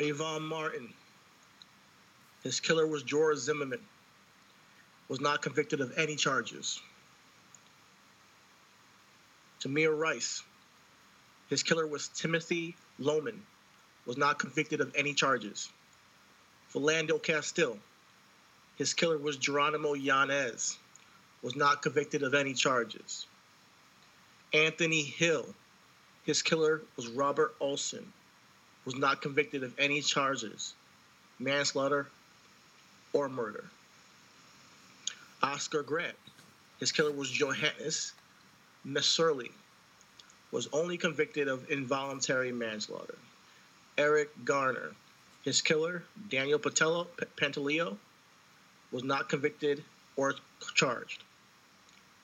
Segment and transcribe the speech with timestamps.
[0.00, 0.88] Trayvon Martin.
[2.42, 3.80] His killer was George Zimmerman.
[5.08, 6.80] Was not convicted of any charges.
[9.60, 10.42] Tamir Rice.
[11.50, 13.40] His killer was Timothy Loehmann.
[14.06, 15.68] Was not convicted of any charges.
[16.72, 17.76] Philando Castile.
[18.76, 20.78] His killer was Geronimo Yanez.
[21.42, 23.26] Was not convicted of any charges.
[24.54, 25.54] Anthony Hill.
[26.22, 28.10] His killer was Robert Olsen
[28.90, 30.74] was not convicted of any charges,
[31.38, 32.08] manslaughter
[33.12, 33.62] or murder.
[35.44, 36.16] Oscar Grant,
[36.80, 38.14] his killer was Johannes
[38.84, 39.48] Mehserle,
[40.50, 43.14] was only convicted of involuntary manslaughter.
[43.96, 44.90] Eric Garner,
[45.44, 47.96] his killer, Daniel Patello, P- Pantaleo,
[48.90, 49.84] was not convicted
[50.16, 50.34] or
[50.74, 51.22] charged.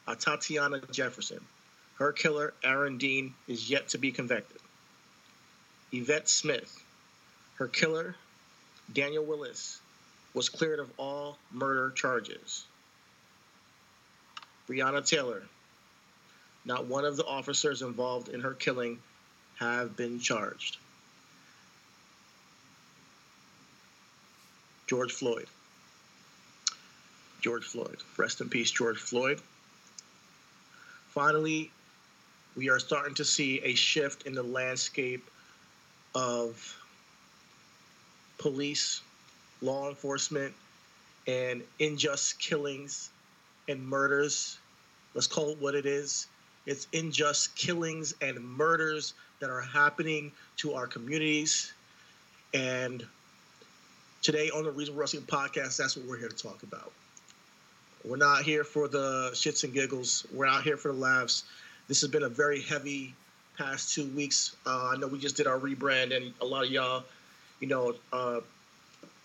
[0.08, 1.40] Uh, Tatiana Jefferson,
[2.00, 4.60] her killer, Aaron Dean, is yet to be convicted.
[5.92, 6.82] Yvette Smith,
[7.56, 8.14] her killer,
[8.92, 9.80] Daniel Willis,
[10.34, 12.66] was cleared of all murder charges.
[14.68, 15.42] Breonna Taylor,
[16.64, 18.98] not one of the officers involved in her killing
[19.56, 20.78] have been charged.
[24.86, 25.46] George Floyd.
[27.40, 27.98] George Floyd.
[28.16, 29.40] Rest in peace, George Floyd.
[31.10, 31.70] Finally,
[32.56, 35.24] we are starting to see a shift in the landscape
[36.16, 36.74] of
[38.38, 39.02] police,
[39.60, 40.54] law enforcement,
[41.26, 43.10] and unjust killings
[43.68, 44.58] and murders.
[45.14, 46.26] Let's call it what it is.
[46.64, 51.74] It's unjust killings and murders that are happening to our communities.
[52.54, 53.04] And
[54.22, 56.92] today on the Reasonable Wrestling Podcast, that's what we're here to talk about.
[58.04, 60.26] We're not here for the shits and giggles.
[60.32, 61.44] We're out here for the laughs.
[61.88, 63.14] This has been a very heavy
[63.56, 64.56] past two weeks.
[64.66, 67.04] Uh, I know we just did our rebrand, and a lot of y'all,
[67.60, 68.40] you know, uh,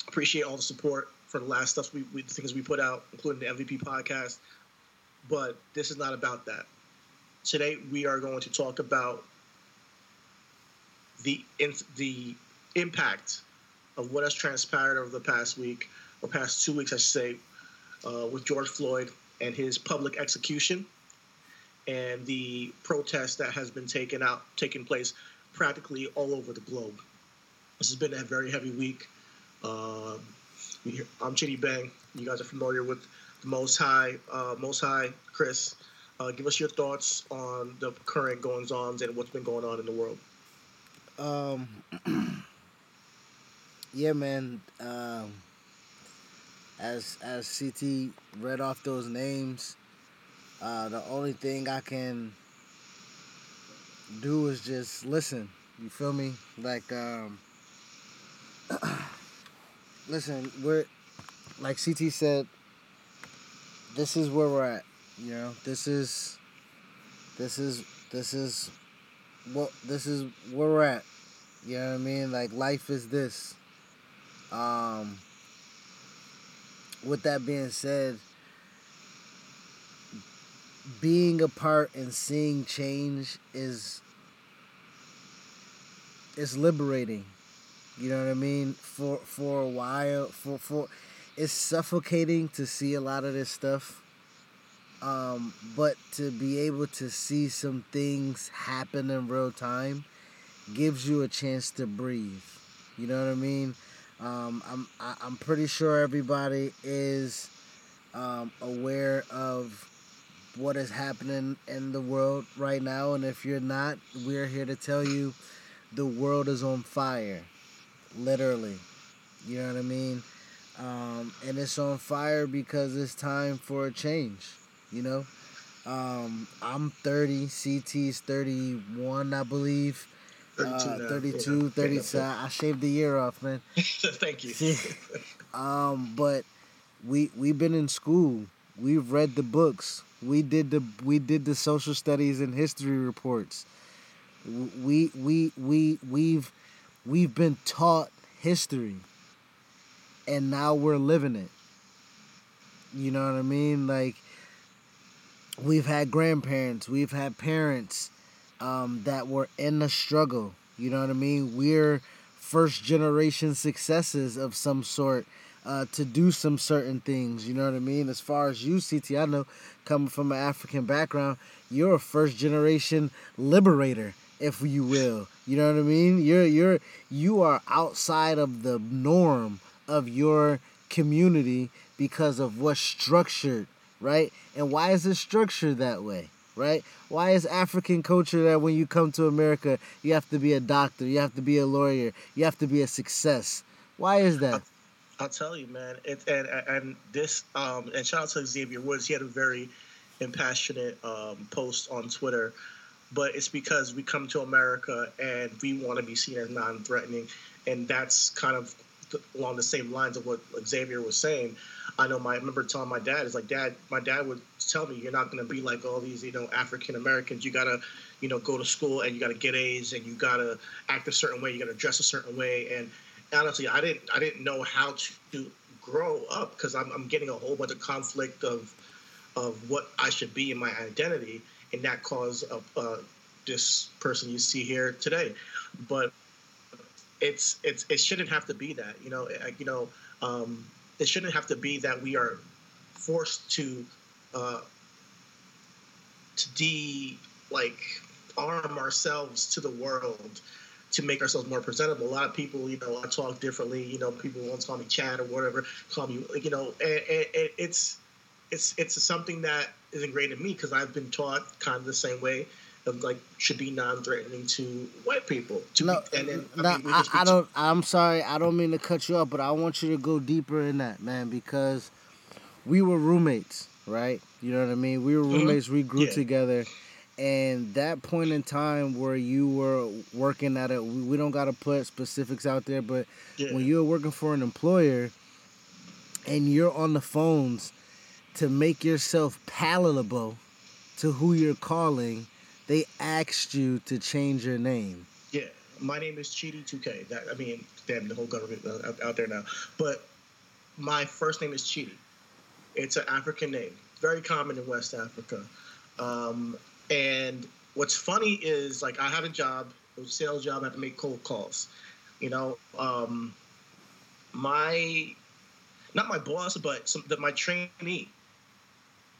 [0.07, 3.39] appreciate all the support for the last stuff we, we things we put out, including
[3.39, 4.37] the MVP podcast.
[5.29, 6.65] But this is not about that.
[7.43, 9.23] Today we are going to talk about
[11.23, 11.43] the
[11.95, 12.35] the
[12.75, 13.41] impact
[13.97, 15.89] of what has transpired over the past week
[16.21, 17.35] or past two weeks, I should say,
[18.05, 20.85] uh, with George Floyd and his public execution
[21.91, 25.13] and the protest that has been taken out, taking place
[25.53, 26.97] practically all over the globe.
[27.79, 29.07] This has been a very heavy week.
[29.63, 30.17] Uh,
[31.21, 31.91] I'm Chidi Bang.
[32.15, 33.05] You guys are familiar with
[33.41, 34.15] the Most High.
[34.31, 35.75] Uh, Most High, Chris,
[36.19, 39.85] uh, give us your thoughts on the current goings-ons and what's been going on in
[39.85, 40.17] the world.
[41.19, 41.67] Um,
[43.93, 44.61] yeah, man.
[44.79, 45.33] Um,
[46.79, 49.75] as as CT read off those names,
[50.61, 52.33] uh, the only thing I can
[54.21, 55.49] do is just listen.
[55.81, 56.33] You feel me?
[56.57, 57.39] Like, um,
[60.09, 60.85] listen, we're
[61.59, 62.47] like CT said.
[63.95, 64.83] This is where we're at.
[65.17, 66.37] You know, this is,
[67.37, 68.69] this is, this is,
[69.51, 71.03] what this is where we're at.
[71.65, 72.31] You know what I mean?
[72.31, 73.55] Like life is this.
[74.51, 75.17] Um.
[77.03, 78.19] With that being said
[80.99, 84.01] being a part and seeing change is
[86.37, 87.25] is liberating.
[87.97, 88.73] You know what I mean?
[88.73, 90.87] For for a while, for for
[91.37, 94.01] it's suffocating to see a lot of this stuff.
[95.01, 100.05] Um, but to be able to see some things happen in real time
[100.75, 102.43] gives you a chance to breathe.
[102.99, 103.73] You know what I mean?
[104.19, 107.49] Um, I'm I, I'm pretty sure everybody is
[108.13, 109.90] um, aware of
[110.55, 114.75] what is happening in the world right now, and if you're not, we're here to
[114.75, 115.33] tell you
[115.93, 117.41] the world is on fire,
[118.17, 118.77] literally.
[119.47, 120.23] You know what I mean?
[120.79, 124.47] Um, and it's on fire because it's time for a change.
[124.91, 125.25] You know,
[125.85, 130.07] um, I'm 30, CT's 31, I believe.
[130.57, 131.69] 32 Uh, now, 32, yeah.
[131.69, 132.19] 30.
[132.19, 133.61] I shaved the year off, man.
[133.77, 134.53] Thank you.
[134.53, 134.77] See,
[135.53, 136.43] um, but
[137.07, 138.45] we we've been in school.
[138.77, 140.03] We've read the books.
[140.25, 143.65] We did the we did the social studies and history reports.
[144.83, 146.51] We we we we've
[147.05, 148.09] we've been taught
[148.39, 148.95] history,
[150.27, 151.49] and now we're living it.
[152.93, 153.87] You know what I mean?
[153.87, 154.15] Like
[155.63, 158.09] we've had grandparents, we've had parents
[158.59, 160.53] um, that were in the struggle.
[160.77, 161.55] You know what I mean?
[161.55, 162.01] We're
[162.39, 165.25] first generation successes of some sort
[165.65, 167.47] uh, to do some certain things.
[167.47, 168.09] You know what I mean?
[168.09, 169.45] As far as you, CT, I know
[169.85, 171.37] coming from an African background,
[171.69, 175.27] you're a first generation liberator, if you will.
[175.47, 176.21] You know what I mean?
[176.21, 176.79] You're you're
[177.09, 180.59] you are outside of the norm of your
[180.89, 183.67] community because of what's structured,
[183.99, 184.31] right?
[184.55, 186.29] And why is it structured that way?
[186.55, 186.83] Right?
[187.07, 190.59] Why is African culture that when you come to America, you have to be a
[190.59, 193.63] doctor, you have to be a lawyer, you have to be a success?
[193.97, 194.61] Why is that?
[195.21, 195.97] I'll tell you, man.
[196.03, 199.05] It, and and this um, and shout out to Xavier Woods.
[199.05, 199.69] He had a very
[200.19, 202.53] impassionate um, post on Twitter,
[203.13, 207.27] but it's because we come to America and we want to be seen as non-threatening,
[207.67, 208.73] and that's kind of
[209.37, 211.55] along the same lines of what Xavier was saying.
[211.99, 214.87] I know my I remember telling my dad is like dad my dad would tell
[214.87, 217.65] me you're not going to be like all these you know African Americans you got
[217.65, 217.79] to
[218.21, 220.57] you know go to school and you got to get A's and you got to
[220.89, 222.89] act a certain way you got to dress a certain way and
[223.33, 224.95] honestly I didn't I didn't know how
[225.31, 225.51] to
[225.81, 228.73] grow up because I'm, I'm getting a whole bunch of conflict of
[229.35, 231.41] of what I should be in my identity
[231.73, 232.45] and that caused
[232.75, 232.97] uh,
[233.47, 235.33] this person you see here today.
[235.87, 236.11] But
[237.21, 239.87] it's it's it shouldn't have to be that you know you know
[240.21, 240.65] um,
[240.99, 242.37] it shouldn't have to be that we are
[242.93, 243.85] forced to
[244.33, 244.61] uh,
[246.35, 247.17] to de
[247.51, 247.79] like
[248.37, 250.41] arm ourselves to the world
[250.91, 252.07] to make ourselves more presentable.
[252.07, 253.83] A lot of people, you know, I talk differently.
[253.83, 257.25] You know, people once call me Chad or whatever, call me, you know, and, and,
[257.35, 257.97] and it's
[258.51, 261.93] it's it's something that is ingrained in me because I've been taught kind of the
[261.93, 262.47] same way
[262.85, 264.63] of like should be non-threatening to
[265.03, 265.61] white people.
[265.75, 267.47] To No, be, and then no, mean, I, I don't.
[267.55, 268.23] I'm sorry.
[268.23, 270.79] I don't mean to cut you off, but I want you to go deeper in
[270.79, 271.91] that, man, because
[272.65, 274.21] we were roommates, right?
[274.41, 275.03] You know what I mean.
[275.05, 275.31] We were Mhm.
[275.33, 275.69] roommates.
[275.69, 276.11] We grew Yeah.
[276.11, 276.65] together,
[277.17, 281.53] and that point in time where you were working at a we, don't got to
[281.53, 283.05] put specifics out there, but
[283.37, 283.53] Yeah.
[283.53, 285.11] when you were working for an employer,
[286.27, 287.73] and you're on the phones
[288.35, 290.37] to make yourself palatable
[290.97, 292.27] to who you're calling,
[292.67, 295.05] they asked you to change your name.
[295.31, 295.45] Yeah,
[295.79, 297.07] my name is Chidi 2K.
[297.09, 299.43] That I mean, damn, the whole government uh, out, out there now.
[299.77, 300.05] But
[300.77, 301.93] my first name is Chidi.
[302.75, 305.43] It's an African name, very common in West Africa.
[305.99, 306.57] Um,
[306.91, 310.61] and what's funny is like I had a job, it was a sales job.
[310.61, 311.67] I had to make cold calls.
[312.19, 313.33] You know, um,
[314.33, 315.13] my
[315.93, 318.07] not my boss, but some, the, my trainee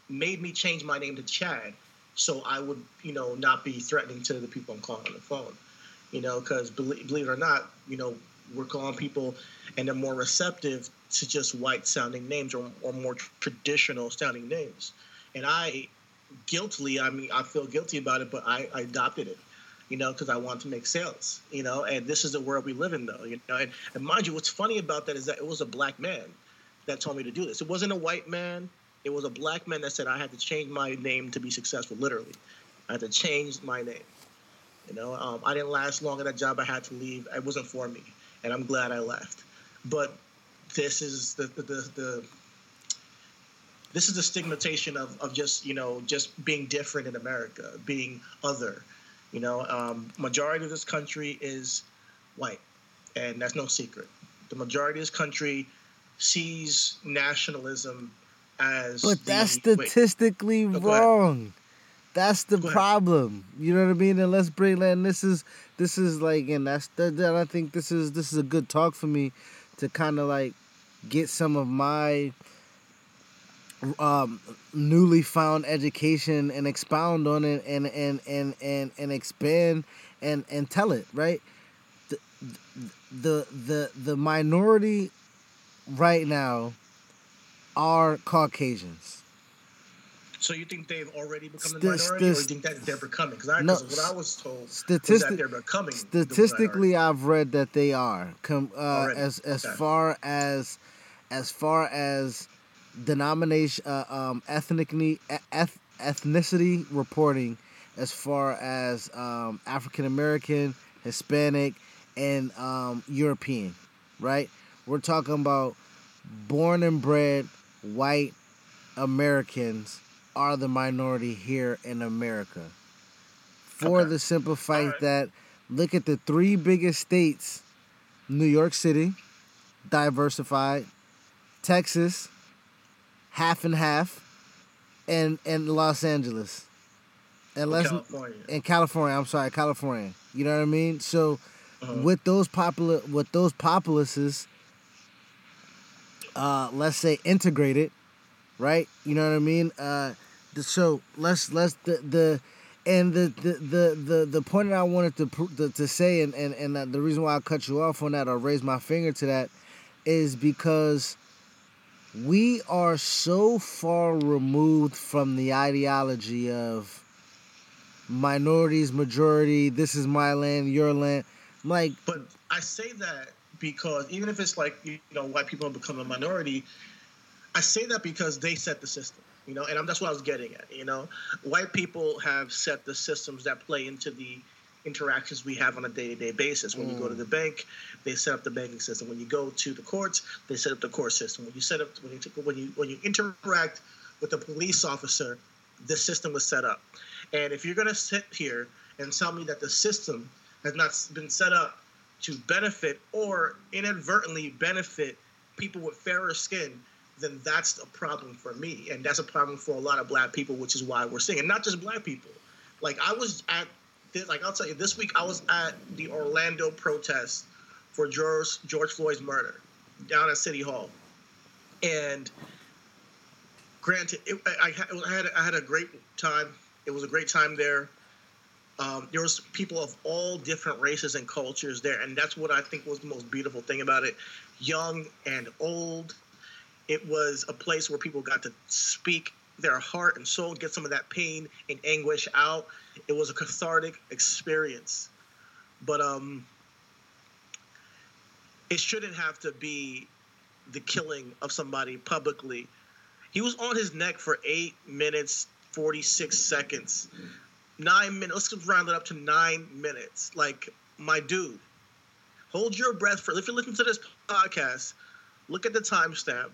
[0.10, 1.74] made me change my name to Chad,
[2.16, 5.20] so I would, you know, not be threatening to the people I'm calling on the
[5.20, 5.54] phone.
[6.12, 8.13] You know, because believe, believe it or not, you know,
[8.54, 9.34] we're calling people
[9.78, 14.92] and they're more receptive to just white sounding names or, or more traditional sounding names.
[15.36, 15.88] And I,
[16.45, 19.38] guiltily, I mean, I feel guilty about it, but I, I adopted it.
[19.89, 21.41] You know, because I want to make sales.
[21.51, 23.25] You know, and this is the world we live in, though.
[23.25, 25.65] You know, and, and mind you, what's funny about that is that it was a
[25.65, 26.23] black man
[26.85, 27.61] that told me to do this.
[27.61, 28.69] It wasn't a white man.
[29.03, 31.50] It was a black man that said I had to change my name to be
[31.50, 31.97] successful.
[31.97, 32.31] Literally,
[32.88, 34.03] I had to change my name.
[34.89, 36.59] You know, um, I didn't last long at that job.
[36.59, 37.27] I had to leave.
[37.35, 38.03] It wasn't for me,
[38.43, 39.43] and I'm glad I left.
[39.85, 40.13] But
[40.75, 42.23] this is the the, the, the
[43.93, 48.21] this is the stigmatization of, of just you know just being different in America, being
[48.43, 48.83] other.
[49.31, 51.83] You know, um, majority of this country is
[52.36, 52.60] white,
[53.15, 54.07] and that's no secret.
[54.50, 55.67] The majority of this country
[56.17, 58.12] sees nationalism
[58.60, 61.53] as But that's wait, statistically go wrong.
[62.13, 63.45] That's the problem.
[63.57, 64.19] You know what I mean?
[64.19, 65.45] And let's bring and this is
[65.77, 68.67] this is like and that's that, that I think this is this is a good
[68.67, 69.31] talk for me
[69.77, 70.53] to kind of like
[71.07, 72.33] get some of my
[74.00, 74.39] um
[74.73, 79.83] newly found education and expound on it and and and and, and expand
[80.21, 81.41] and and tell it, right?
[82.09, 82.17] The
[83.11, 85.11] the the the minority
[85.95, 86.73] right now
[87.75, 89.21] are Caucasians.
[90.39, 93.35] So you think they've already become the Stis- minority, or you think that they're becoming?
[93.38, 95.91] Because No, what I was told statistic- that they're becoming.
[95.93, 99.75] statistically the i've read that they are com- uh, as as okay.
[99.75, 100.79] far as
[101.29, 102.47] as far as
[103.05, 105.19] denomination uh, um ethnically
[105.51, 107.57] eth- ethnicity reporting
[107.98, 111.74] as far as um african american hispanic
[112.17, 113.74] and um european
[114.19, 114.50] right
[114.86, 115.75] we're talking about
[116.48, 117.48] born and bred
[117.81, 118.33] white
[118.98, 120.00] americans
[120.36, 122.62] are the minority here in america
[123.63, 124.10] for Okay.
[124.10, 125.00] the simple fact Alright.
[125.01, 125.29] that
[125.69, 127.62] look at the three biggest states
[128.29, 129.13] New York City,
[129.89, 130.86] diversified,
[131.62, 132.29] Texas,
[133.31, 134.19] half and half,
[135.07, 136.65] and and Los Angeles.
[137.55, 138.38] And let's California.
[138.50, 140.11] and California, I'm sorry, California.
[140.33, 141.00] You know what I mean?
[141.00, 141.39] So
[141.81, 141.93] Uh-huh.
[142.03, 144.47] with those popular with those populaces
[146.35, 147.91] uh let's say integrated,
[148.59, 148.88] right?
[149.05, 149.71] You know what I mean?
[149.79, 150.13] Uh
[150.53, 152.39] the, so let's let's the the
[152.85, 156.21] and the the the the, the point that I wanted to, pr- to to say
[156.21, 158.79] and and and the reason why I cut you off on that or raise my
[158.79, 159.50] finger to that
[160.05, 161.17] is because
[162.13, 167.03] we are so far removed from the ideology of
[168.10, 171.24] minorities, majority, this is my land, your land.
[171.63, 175.74] Like, But I say that because even if it's like you know white people have
[175.74, 176.63] become a minority,
[177.56, 179.24] I say that because they set the system.
[179.48, 180.65] You know, and I'm, that's what I was getting at.
[180.72, 181.08] You know,
[181.44, 184.39] white people have set the systems that play into the
[184.85, 186.75] interactions we have on a day-to-day basis.
[186.75, 187.29] When you go to the mm.
[187.29, 187.65] bank,
[188.03, 189.09] they set up the banking system.
[189.09, 191.45] When you go to the courts, they set up the court system.
[191.45, 193.81] When you set up when you when you when you interact
[194.21, 195.38] with a police officer,
[195.88, 196.81] the system was set up.
[197.33, 198.67] And if you're going to sit here
[199.00, 200.29] and tell me that the system
[200.63, 201.77] has not been set up
[202.21, 205.17] to benefit or inadvertently benefit
[205.57, 206.79] people with fairer skin,
[207.19, 208.89] then that's a problem for me.
[208.91, 211.39] And that's a problem for a lot of black people, which is why we're seeing
[211.39, 211.45] it.
[211.45, 212.31] Not just black people.
[212.81, 213.67] Like I was at,
[214.27, 217.46] like I'll tell you, this week I was at the Orlando protest
[217.91, 219.60] for George George Floyd's murder
[220.08, 220.89] down at City Hall,
[221.84, 222.30] and
[223.82, 226.48] granted, it, I, I had I had a great time.
[226.86, 227.89] It was a great time there.
[228.80, 232.62] Um, there was people of all different races and cultures there, and that's what I
[232.62, 234.15] think was the most beautiful thing about it.
[234.60, 236.15] Young and old,
[236.88, 240.86] it was a place where people got to speak their heart and soul, get some
[240.86, 242.67] of that pain and anguish out.
[243.08, 245.10] It was a cathartic experience,
[245.86, 246.46] but um,
[248.70, 250.08] it shouldn't have to be
[250.72, 252.67] the killing of somebody publicly.
[253.31, 257.08] He was on his neck for eight minutes, 46 seconds.
[257.77, 258.51] Nine minutes.
[258.51, 260.31] Let's round it up to nine minutes.
[260.36, 261.60] Like, my dude,
[262.51, 263.38] hold your breath for.
[263.38, 264.93] If you listen to this podcast,
[265.48, 266.51] look at the timestamp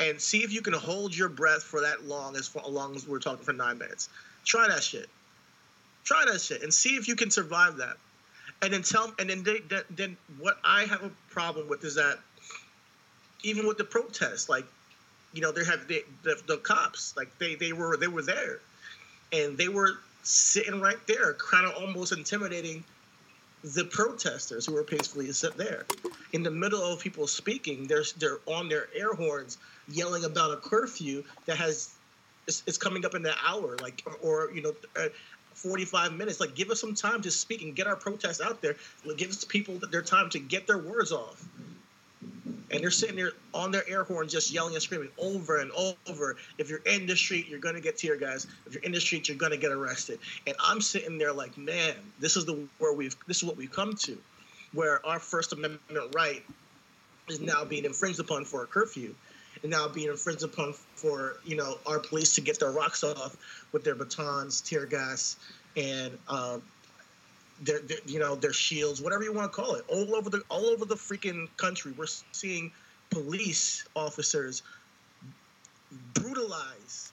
[0.00, 3.06] and see if you can hold your breath for that long, as far, long as
[3.06, 4.08] we're talking for nine minutes.
[4.44, 5.08] Try that shit.
[6.04, 7.96] Try that shit and see if you can survive that.
[8.62, 11.94] And then tell, and then they, then, then what I have a problem with is
[11.94, 12.18] that
[13.42, 14.66] even with the protests, like
[15.32, 18.58] you know, they have the, the, the cops, like they they were they were there,
[19.32, 22.84] and they were sitting right there, kind of almost intimidating
[23.62, 25.84] the protesters who were peacefully sit there.
[26.32, 29.58] In the middle of people speaking, they're they're on their air horns
[29.92, 31.94] yelling about a curfew that has
[32.46, 34.74] it's coming up in an hour, like or, or you know.
[34.96, 35.08] Uh,
[35.54, 36.40] 45 minutes.
[36.40, 38.76] Like give us some time to speak and get our protest out there.
[39.16, 41.44] Give us people their time to get their words off.
[42.72, 46.36] And they're sitting there on their air horn just yelling and screaming over and over
[46.56, 48.46] if you're in the street you're going to get tear gas.
[48.66, 50.20] If you're in the street you're going to get arrested.
[50.46, 53.72] And i'm sitting there like man this is the where we've this is what we've
[53.72, 54.16] come to
[54.72, 56.44] where our first amendment right
[57.28, 59.14] is now being infringed upon for a curfew
[59.62, 63.36] and now being infringed upon for you know our police to get their rocks off
[63.72, 65.36] with their batons tear gas
[65.76, 66.62] and um,
[67.62, 70.42] their, their you know their shields, whatever you want to call it, all over the
[70.48, 71.92] all over the freaking country.
[71.96, 72.72] We're seeing
[73.10, 74.62] police officers
[76.14, 77.12] brutalize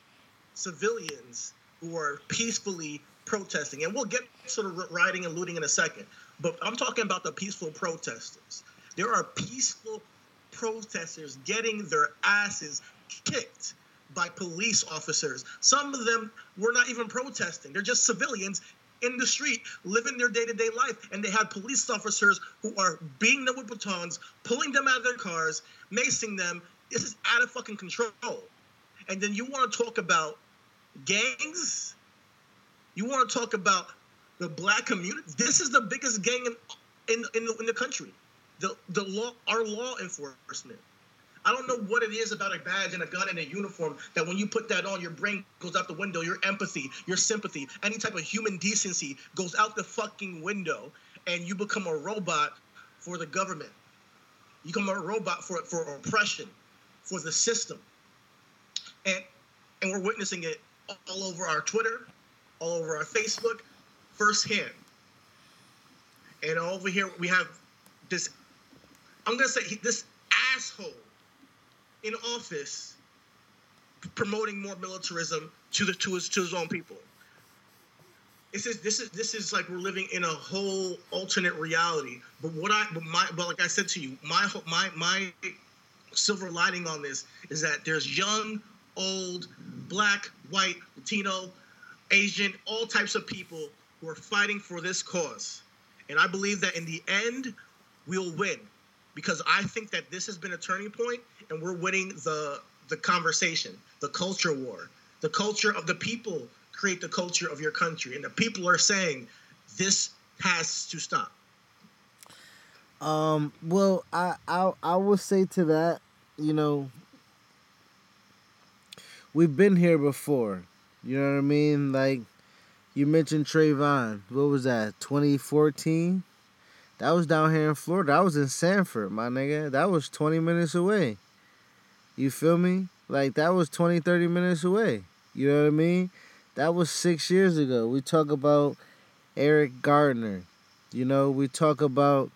[0.54, 5.70] civilians who are peacefully protesting, and we'll get to the rioting and looting in a
[5.70, 6.06] second.
[6.40, 8.64] But I'm talking about the peaceful protesters.
[8.96, 10.02] There are peaceful
[10.58, 12.82] protesters getting their asses
[13.26, 13.76] kicked
[14.14, 15.46] by police officers.
[15.62, 17.74] Some of them were not even protesting.
[17.74, 18.62] They're just civilians
[19.04, 21.10] in the street living their day-to-day life.
[21.12, 25.04] And they had police officers who are beating them with batons pulling them out of
[25.04, 25.62] their cars
[25.92, 26.62] macing them.
[26.92, 28.12] This is out of fucking control.
[29.10, 30.38] And then you want to talk about
[31.06, 31.96] gangs?
[32.96, 33.88] You want to talk about
[34.40, 35.22] the black community?
[35.38, 36.56] This is the biggest gang in
[37.10, 38.12] in, in, in the country
[38.60, 40.80] the the law our law enforcement
[41.48, 43.96] I don't know what it is about a badge and a gun and a uniform
[44.16, 46.20] that when you put that on, your brain goes out the window.
[46.20, 50.92] Your empathy, your sympathy, any type of human decency goes out the fucking window,
[51.26, 52.58] and you become a robot
[53.00, 53.70] for the government.
[54.66, 56.50] You become a robot for for oppression,
[57.04, 57.80] for the system,
[59.06, 59.24] and
[59.82, 60.60] and we're witnessing it
[61.10, 62.08] all over our Twitter,
[62.60, 63.62] all over our Facebook,
[64.16, 64.72] firsthand.
[66.44, 67.48] And over here we have
[68.10, 68.30] this.
[69.28, 70.06] I'm gonna say this
[70.56, 70.94] asshole
[72.04, 72.96] in office
[74.16, 76.96] promoting more militarism to the to his to his own people.
[78.54, 82.22] This is this is this is like we're living in a whole alternate reality.
[82.42, 85.28] But what I but my but like I said to you, my my my
[86.14, 88.62] silver lining on this is that there's young,
[88.96, 89.48] old,
[89.90, 91.52] black, white, Latino,
[92.12, 93.68] Asian, all types of people
[94.00, 95.64] who are fighting for this cause.
[96.10, 97.54] And I believe that in the end,
[98.08, 98.58] we'll win
[99.18, 102.96] because I think that this has been a turning point and we're winning the the
[102.96, 104.92] conversation, the culture war.
[105.22, 108.78] The culture of the people create the culture of your country, and the people are
[108.78, 109.28] saying
[109.76, 111.32] this has to stop.
[113.02, 113.52] Um.
[113.66, 116.00] Well, I I I will say to that,
[116.38, 116.92] you know,
[119.34, 120.62] we've been here before.
[121.04, 121.92] You know what I mean?
[121.92, 122.22] Like
[122.94, 124.22] you mentioned Trayvon.
[124.30, 124.94] What was that?
[125.00, 126.22] 2014.
[127.00, 128.14] That was down here in Florida.
[128.14, 129.70] I was in Sanford, my nigga.
[129.70, 131.18] That was 20 minutes away.
[132.16, 132.88] You feel me?
[133.08, 135.04] Like that was 20, 30 minutes away.
[135.36, 136.10] You know what I mean?
[136.56, 137.88] That was six years ago.
[137.88, 138.78] We talk about
[139.36, 140.44] Eric Gardner.
[140.92, 142.32] You know, we talk about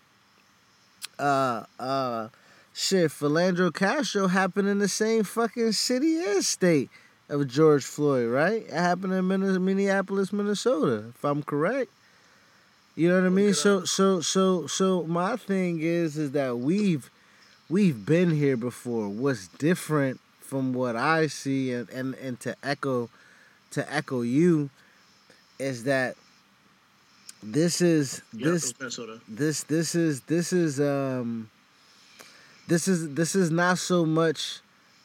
[1.18, 2.28] uh uh
[2.72, 6.90] shit, Philando Castro happened in the same fucking city and state
[7.28, 8.62] of George Floyd, right?
[8.62, 11.90] It happened in Minneapolis, Minnesota, if I'm correct.
[12.94, 13.54] You know what I mean?
[13.54, 17.10] So so so so my thing is is that we've
[17.70, 19.08] we've been here before.
[19.08, 23.08] What's different from what I see and, and, and to echo
[23.70, 24.68] to echo you
[25.58, 26.16] is that
[27.42, 28.74] this is this
[29.26, 31.50] this this is this is um
[32.68, 34.60] this is this is not so much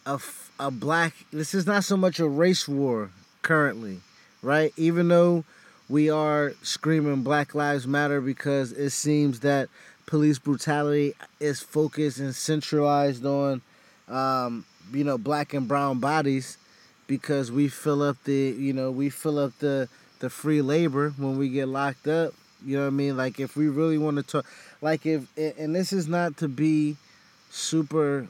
[0.05, 0.19] a,
[0.59, 3.09] a black this is not so much a race war
[3.41, 4.01] currently
[4.41, 5.45] right even though
[5.89, 9.69] we are screaming black lives matter because it seems that
[10.05, 13.61] police brutality is focused and centralized on,
[14.09, 16.57] um, you know, black and brown bodies
[17.07, 19.87] because we fill up the, you know, we fill up the
[20.19, 22.33] the free labor when we get locked up.
[22.65, 23.15] You know what I mean?
[23.17, 24.45] Like if we really want to talk,
[24.81, 26.97] like if, and this is not to be
[27.51, 28.27] super,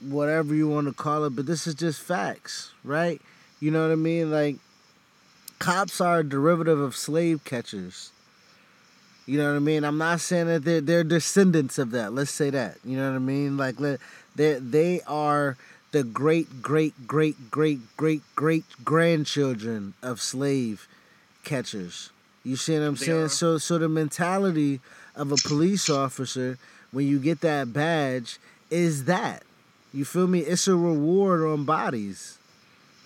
[0.00, 3.20] whatever you want to call it, but this is just facts, right?
[3.60, 4.30] You know what I mean?
[4.30, 4.56] Like
[5.58, 8.10] cops are a derivative of slave catchers.
[9.26, 9.84] You know what I mean?
[9.84, 12.14] I'm not saying that they're they're descendants of that.
[12.14, 12.78] Let's say that.
[12.84, 13.56] You know what I mean?
[13.56, 13.76] Like
[14.36, 15.56] they they are
[15.92, 20.88] the great great great great great great grandchildren of slave
[21.44, 22.10] catchers.
[22.42, 23.22] You see what I'm they saying?
[23.24, 23.28] Are.
[23.28, 24.80] So so the mentality
[25.14, 26.56] of a police officer
[26.90, 28.38] when you get that badge
[28.70, 29.42] is that.
[29.92, 30.40] You feel me?
[30.40, 32.37] It's a reward on bodies.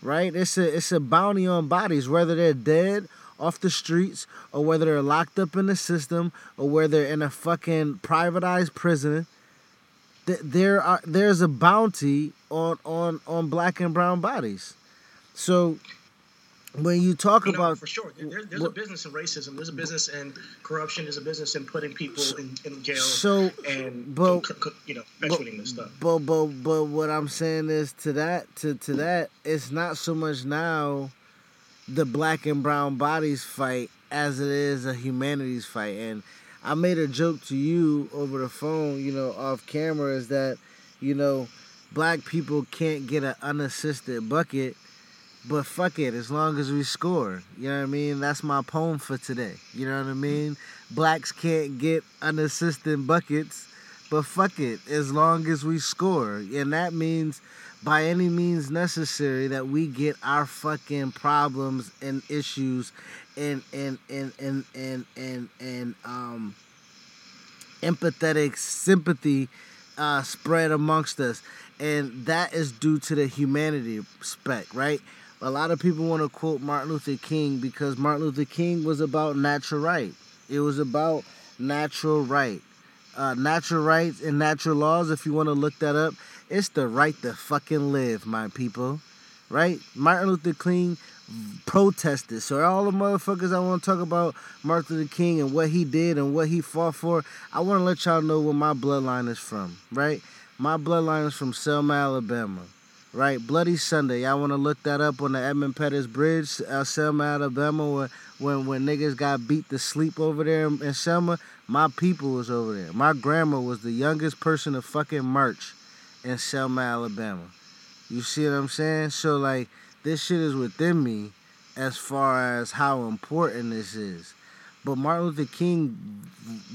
[0.02, 0.34] Right?
[0.34, 4.84] It's a it's a bounty on bodies, whether they're dead off the streets or whether
[4.84, 9.26] they're locked up in the system or whether they're in a fucking privatized prison
[10.26, 14.74] there are there's a bounty on on on black and brown bodies
[15.34, 15.78] so
[16.78, 18.12] when you talk oh, you know, about for sure.
[18.16, 19.56] There, there's a business in racism.
[19.56, 20.32] There's a business in
[20.62, 21.04] corruption.
[21.04, 24.44] There's a business in putting people in, in jail so and but,
[24.86, 25.90] you know perpetuating this stuff.
[26.00, 30.14] but but but what i'm saying is to that to to that it's not so
[30.14, 31.10] much now
[31.88, 35.96] the black and brown bodies fight as it is a humanities fight.
[35.96, 36.22] And
[36.62, 40.58] I made a joke to you over the phone, you know, off camera, is that,
[41.00, 41.48] you know,
[41.90, 44.76] black people can't get an unassisted bucket,
[45.44, 47.42] but fuck it, as long as we score.
[47.58, 48.20] You know what I mean?
[48.20, 49.54] That's my poem for today.
[49.74, 50.56] You know what I mean?
[50.90, 53.66] Blacks can't get unassisted buckets,
[54.10, 56.36] but fuck it, as long as we score.
[56.36, 57.40] And that means
[57.82, 62.92] by any means necessary that we get our fucking problems and issues
[63.36, 66.54] and and and and and and, and um
[67.82, 69.48] empathetic sympathy
[69.98, 71.42] uh, spread amongst us.
[71.80, 75.00] and that is due to the humanity spec, right?
[75.44, 79.00] A lot of people want to quote Martin Luther King because Martin Luther King was
[79.00, 80.12] about natural right.
[80.48, 81.24] It was about
[81.58, 82.60] natural right.
[83.16, 86.14] Uh, natural rights and natural laws, if you want to look that up,
[86.48, 89.00] it's the right to fucking live, my people.
[89.50, 89.80] Right?
[89.96, 90.96] Martin Luther King
[91.66, 92.40] protested.
[92.42, 95.84] So all the motherfuckers I want to talk about Martin Luther King and what he
[95.84, 99.28] did and what he fought for, I want to let y'all know where my bloodline
[99.28, 100.22] is from, right?
[100.56, 102.60] My bloodline is from Selma, Alabama,
[103.12, 103.44] right?
[103.44, 104.22] Bloody Sunday.
[104.22, 108.08] Y'all want to look that up on the Edmund Pettus Bridge, uh, Selma, Alabama, where,
[108.38, 111.38] when when niggas got beat to sleep over there in, in Selma.
[111.68, 112.92] My people was over there.
[112.92, 115.74] My grandma was the youngest person to fucking march
[116.24, 117.44] in Selma, Alabama.
[118.10, 119.10] You see what I'm saying?
[119.10, 119.68] So like
[120.02, 121.30] this shit is within me
[121.76, 124.34] as far as how important this is.
[124.84, 125.96] But Martin Luther King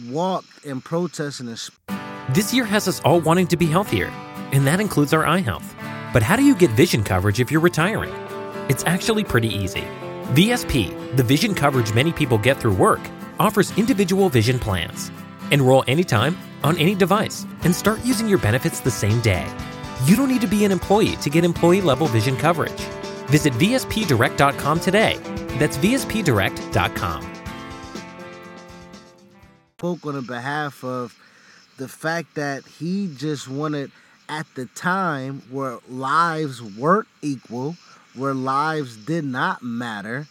[0.08, 1.48] walked and protested
[2.30, 4.08] This year has us all wanting to be healthier,
[4.54, 5.76] and that includes our eye health.
[6.18, 8.12] But how do you get vision coverage if you're retiring?
[8.70, 9.84] It's actually pretty easy.
[10.34, 13.02] VSP, the vision coverage many people get through work,
[13.38, 15.12] offers individual vision plans.
[15.52, 19.46] Enroll anytime, on any device, and start using your benefits the same day.
[20.06, 22.82] You don't need to be an employee to get employee level vision coverage.
[23.30, 25.20] Visit VSPDirect.com today.
[25.60, 27.32] That's VSPDirect.com.
[29.78, 31.16] Spoke on behalf of
[31.78, 33.92] the fact that he just wanted,
[34.30, 37.76] at the time where lives weren't equal,
[38.16, 40.28] where lives did not matter,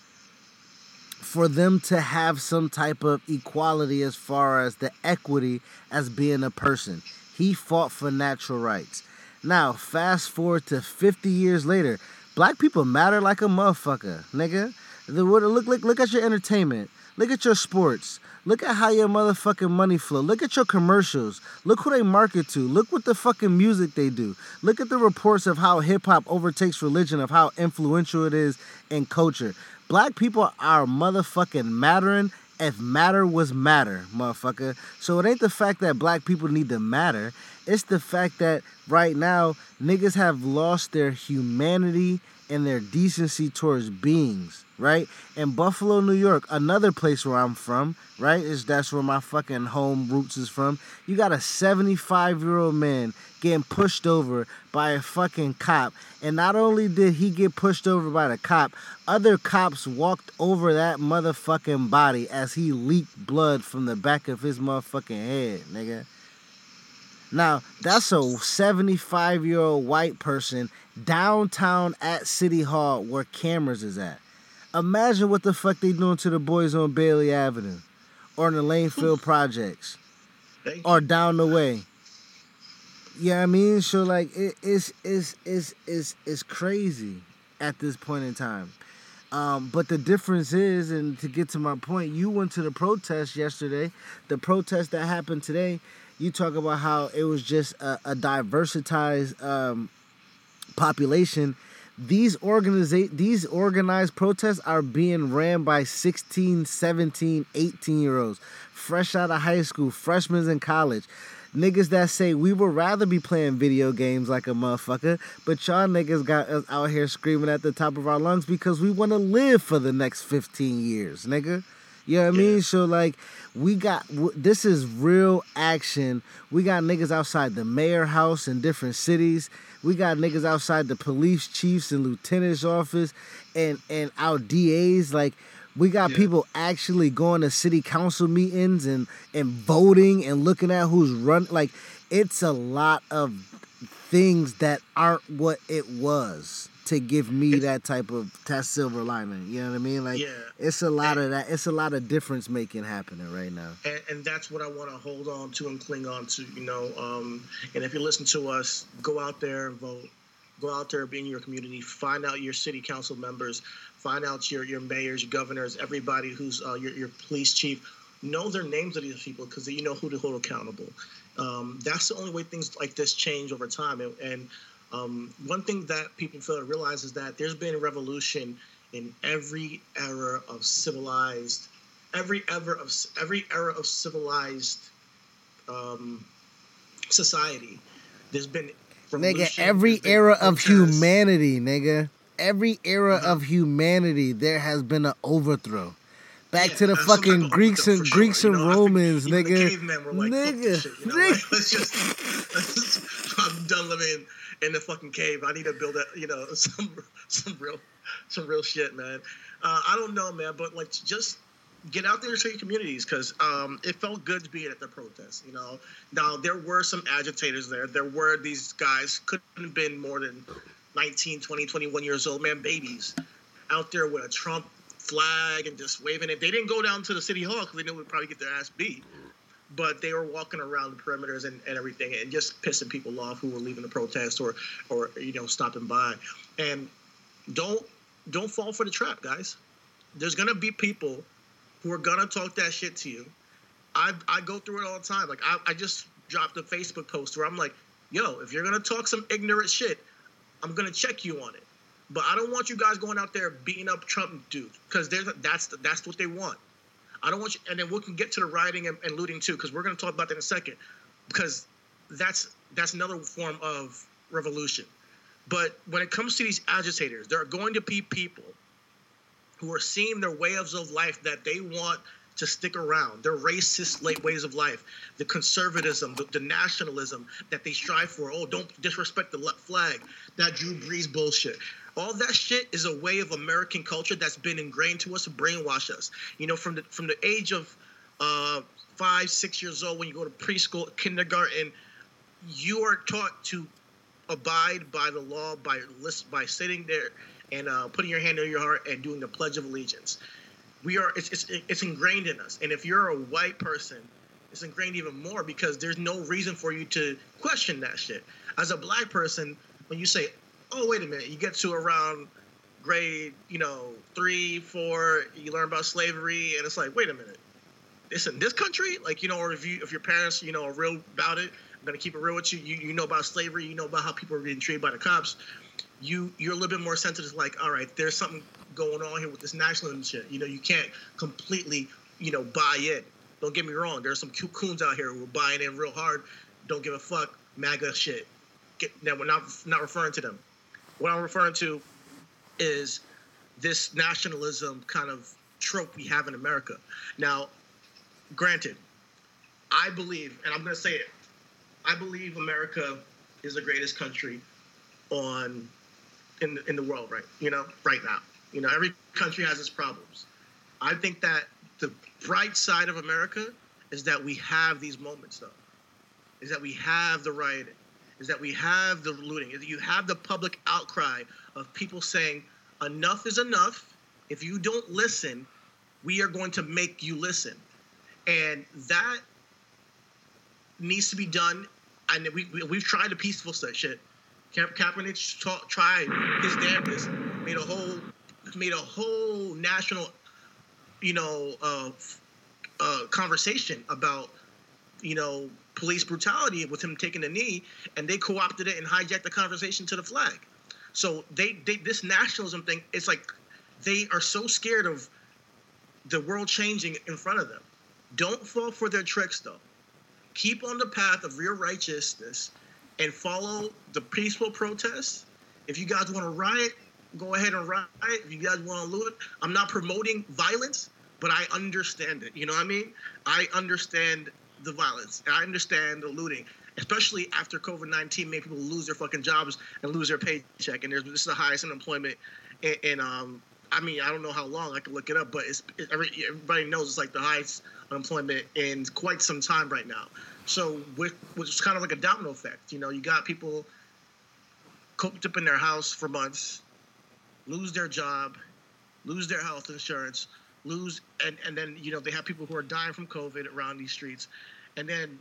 [1.20, 6.44] for them to have some type of equality as far as the equity as being
[6.44, 7.02] a person.
[7.36, 9.02] He fought for natural rights.
[9.42, 11.98] Now, fast forward to 50 years later,
[12.34, 14.72] black people matter like a motherfucker, nigga.
[15.08, 16.90] Look, look, look at your entertainment.
[17.16, 18.18] Look at your sports.
[18.46, 20.20] Look at how your motherfucking money flow.
[20.20, 21.40] Look at your commercials.
[21.64, 22.60] Look who they market to.
[22.60, 24.36] Look what the fucking music they do.
[24.62, 28.56] Look at the reports of how hip hop overtakes religion, of how influential it is
[28.88, 29.56] in culture.
[29.88, 32.30] Black people are motherfucking mattering
[32.60, 34.76] if matter was matter, motherfucker.
[35.00, 37.32] So it ain't the fact that black people need to matter.
[37.66, 43.90] It's the fact that right now niggas have lost their humanity and their decency towards
[43.90, 45.08] beings, right?
[45.36, 48.42] In Buffalo, New York, another place where I'm from, right?
[48.42, 50.78] Is that's where my fucking home roots is from.
[51.06, 55.92] You got a 75 year old man getting pushed over by a fucking cop.
[56.22, 58.72] And not only did he get pushed over by the cop,
[59.06, 64.40] other cops walked over that motherfucking body as he leaked blood from the back of
[64.40, 66.06] his motherfucking head, nigga.
[67.32, 70.70] Now, that's a 75 year old white person
[71.04, 74.20] downtown at City Hall where cameras is at.
[74.76, 77.78] Imagine what the fuck they doing to the boys on Bailey Avenue
[78.36, 79.96] or in the Langfield projects
[80.84, 81.80] or down the way.
[83.18, 87.22] Yeah, I mean, so like it, it's it's it's it's it's crazy
[87.58, 88.72] at this point in time.
[89.32, 92.70] Um, but the difference is, and to get to my point, you went to the
[92.70, 93.90] protest yesterday.
[94.28, 95.80] The protest that happened today,
[96.18, 99.88] you talk about how it was just a, a diversitized um,
[100.76, 101.56] population.
[101.98, 108.38] These organiza- these organized protests are being ran by 16, 17, 18 year olds,
[108.72, 111.04] fresh out of high school, freshmen in college.
[111.56, 115.88] Niggas that say we would rather be playing video games like a motherfucker, but y'all
[115.88, 119.10] niggas got us out here screaming at the top of our lungs because we want
[119.12, 121.64] to live for the next 15 years, nigga.
[122.04, 122.62] You know what I mean?
[122.62, 123.16] So like,
[123.54, 126.22] we got this is real action.
[126.50, 129.50] We got niggas outside the mayor house in different cities.
[129.86, 133.14] We got niggas outside the police chiefs and lieutenant's office,
[133.54, 135.14] and and our DAs.
[135.14, 135.34] Like,
[135.76, 136.16] we got yeah.
[136.16, 141.46] people actually going to city council meetings and and voting and looking at who's run.
[141.52, 141.70] Like,
[142.10, 143.32] it's a lot of
[144.10, 149.46] things that aren't what it was to give me that type of test silver lining.
[149.48, 150.04] You know what I mean?
[150.04, 150.28] Like, yeah.
[150.58, 151.50] it's a lot and, of that.
[151.50, 153.72] It's a lot of difference making happening right now.
[153.84, 156.42] And, and that's what I want to hold on to and cling on to.
[156.54, 157.44] You know, um,
[157.74, 160.08] and if you listen to us, go out there and vote.
[160.58, 163.60] Go out there, be in your community, find out your city council members,
[163.96, 167.86] find out your your mayors, your governors, everybody who's uh, your your police chief.
[168.22, 170.86] Know their names of these people because you know who to hold accountable.
[171.38, 174.00] Um, that's the only way things like this change over time.
[174.00, 174.48] and, and
[174.92, 178.56] um, one thing that people fail to realize is that there's been a revolution
[178.92, 181.66] in every era of civilized,
[182.14, 184.80] every ever of every era of civilized
[185.68, 186.24] um,
[187.10, 187.78] society.
[188.32, 188.70] There's been
[189.10, 192.08] nigga every era of humanity, nigga.
[192.38, 193.30] Every era mm-hmm.
[193.30, 195.94] of humanity, there has been an overthrow.
[196.50, 198.74] Back Yeah, to the fucking Greeks and for Greeks and you know?
[198.74, 199.48] Romans, nigga.
[199.48, 201.14] The cavemen were like, Nigga, shit, you know?
[201.14, 201.30] nigga.
[201.30, 204.26] Like, let's just, let's just, I'm done living
[204.62, 205.42] in the fucking cave.
[205.46, 206.96] I need to build a, you know, some
[207.28, 207.78] some real
[208.28, 209.20] some real shit, man.
[209.62, 211.38] Uh, I don't know, man, but like just
[211.90, 214.88] get out there to your communities because um, it felt good to be at the
[214.88, 215.44] protest.
[215.46, 215.78] You know,
[216.12, 217.86] now there were some agitators there.
[217.86, 220.44] There were these guys couldn't have been more than
[220.96, 223.14] 19, 20, 21 years old, man, babies
[223.70, 224.66] out there with a Trump
[224.98, 226.40] flag and just waving it.
[226.40, 228.52] They didn't go down to the city hall because they knew we'd probably get their
[228.54, 229.04] ass beat.
[229.74, 233.40] But they were walking around the perimeters and, and everything and just pissing people off
[233.40, 234.54] who were leaving the protest or
[234.88, 236.14] or you know stopping by.
[236.58, 236.88] And
[237.52, 237.84] don't
[238.30, 239.56] don't fall for the trap, guys.
[240.14, 241.22] There's gonna be people
[241.82, 243.26] who are gonna talk that shit to you.
[243.94, 245.28] I I go through it all the time.
[245.28, 247.74] Like I, I just dropped a Facebook post where I'm like,
[248.10, 249.98] yo, if you're gonna talk some ignorant shit,
[250.62, 251.62] I'm gonna check you on it.
[252.10, 255.66] But I don't want you guys going out there beating up Trump dudes because that's
[255.68, 256.58] that's what they want.
[257.26, 259.40] I don't want you, and then we can get to the rioting and, and looting
[259.40, 260.76] too because we're gonna talk about that in a second
[261.26, 261.66] because
[262.08, 264.84] that's that's another form of revolution.
[265.48, 268.44] But when it comes to these agitators, there are going to be people
[269.58, 272.00] who are seeing their ways of life that they want
[272.36, 274.84] to stick around, their racist late ways of life,
[275.16, 278.30] the conservatism, the, the nationalism that they strive for.
[278.30, 280.00] Oh, don't disrespect the flag,
[280.36, 281.56] that Drew Brees bullshit.
[281.96, 285.30] All that shit is a way of American culture that's been ingrained to us to
[285.30, 286.10] brainwash us.
[286.38, 287.74] You know, from the from the age of
[288.20, 288.60] uh,
[288.96, 291.72] five, six years old, when you go to preschool, kindergarten,
[292.48, 293.66] you are taught to
[294.28, 297.10] abide by the law by list by sitting there
[297.52, 300.18] and uh, putting your hand on your heart and doing the pledge of allegiance.
[300.84, 302.58] We are it's, it's it's ingrained in us.
[302.62, 303.98] And if you're a white person
[304.52, 308.24] it's ingrained even more because there's no reason for you to question that shit.
[308.56, 309.56] As a black person
[309.88, 310.28] when you say
[310.72, 311.28] oh wait a minute.
[311.28, 312.28] You get to around
[312.82, 317.38] grade you know three four you learn about slavery and it's like wait a minute.
[318.10, 318.98] It's in this country?
[319.04, 321.50] Like you know or if you if your parents you know are real about it
[321.74, 324.02] i'm gonna keep it real with you you, you know about slavery you know about
[324.02, 325.36] how people are being treated by the cops
[326.00, 328.42] you you're a little bit more sensitive like all right there's something
[328.76, 330.30] going on here with this nationalism shit.
[330.30, 331.88] You know you can't completely
[332.20, 333.02] you know buy in.
[333.40, 336.22] Don't get me wrong there's some coons out here who are buying in real hard.
[336.68, 337.36] Don't give a fuck.
[337.56, 338.26] Maga shit.
[338.78, 340.38] Get now we're not not referring to them
[340.98, 341.80] what i'm referring to
[342.58, 343.00] is
[343.60, 346.76] this nationalism kind of trope we have in america.
[347.18, 347.48] Now
[348.34, 348.76] granted
[349.70, 351.08] i believe and i'm going to say it
[351.84, 352.98] i believe america
[353.42, 354.40] is the greatest country
[355.10, 355.68] on
[356.42, 358.18] in the, in the world right you know right now.
[358.52, 360.24] You know every country has its problems.
[360.80, 361.44] I think that
[361.78, 361.92] the
[362.26, 363.46] bright side of america
[363.90, 365.48] is that we have these moments though
[366.40, 367.74] is that we have the rioting
[368.18, 371.22] is that we have the looting you have the public outcry
[371.54, 372.42] of people saying
[372.84, 373.92] enough is enough.
[374.30, 375.46] If you don't listen
[376.04, 377.54] we are going to make you listen.
[378.26, 379.18] And that
[380.78, 381.66] needs to be done
[382.10, 383.98] and we, we, we've tried the peaceful shit.
[384.54, 386.06] Ka- Kaepernick ta- tried
[386.42, 387.08] his damnedest,
[387.44, 388.00] made a whole,
[388.54, 390.06] made a whole national,
[391.02, 391.90] you know, uh,
[392.78, 394.30] uh, conversation about,
[395.02, 397.62] you know, police brutality with him taking a knee,
[397.96, 400.40] and they co-opted it and hijacked the conversation to the flag.
[400.92, 403.22] So they, they this nationalism thing, it's like
[403.84, 405.08] they are so scared of
[406.06, 407.62] the world changing in front of them.
[408.16, 409.60] Don't fall for their tricks, though.
[410.34, 412.50] Keep on the path of real righteousness
[412.98, 415.26] and follow the peaceful protests.
[415.66, 416.72] If you guys want to riot,
[417.18, 417.88] go ahead and riot.
[418.02, 422.34] If you guys want to loot, I'm not promoting violence, but I understand it.
[422.34, 422.92] You know what I mean?
[423.26, 424.30] I understand
[424.62, 425.22] the violence.
[425.30, 426.44] I understand the looting,
[426.78, 430.84] especially after COVID 19 made people lose their fucking jobs and lose their paycheck.
[430.84, 432.16] And there's this is the highest unemployment
[432.82, 433.42] in um.
[433.72, 434.76] I mean, I don't know how long.
[434.76, 438.44] I can look it up, but it's it, everybody knows it's like the highest unemployment
[438.54, 440.06] in quite some time right now.
[440.46, 442.72] So, with, which is kind of like a domino effect.
[442.72, 443.66] You know, you got people
[444.96, 446.62] cooped up in their house for months,
[447.46, 448.36] lose their job,
[449.04, 450.28] lose their health insurance,
[450.66, 453.78] lose, and, and then, you know, they have people who are dying from COVID around
[453.78, 454.28] these streets.
[454.76, 455.18] And then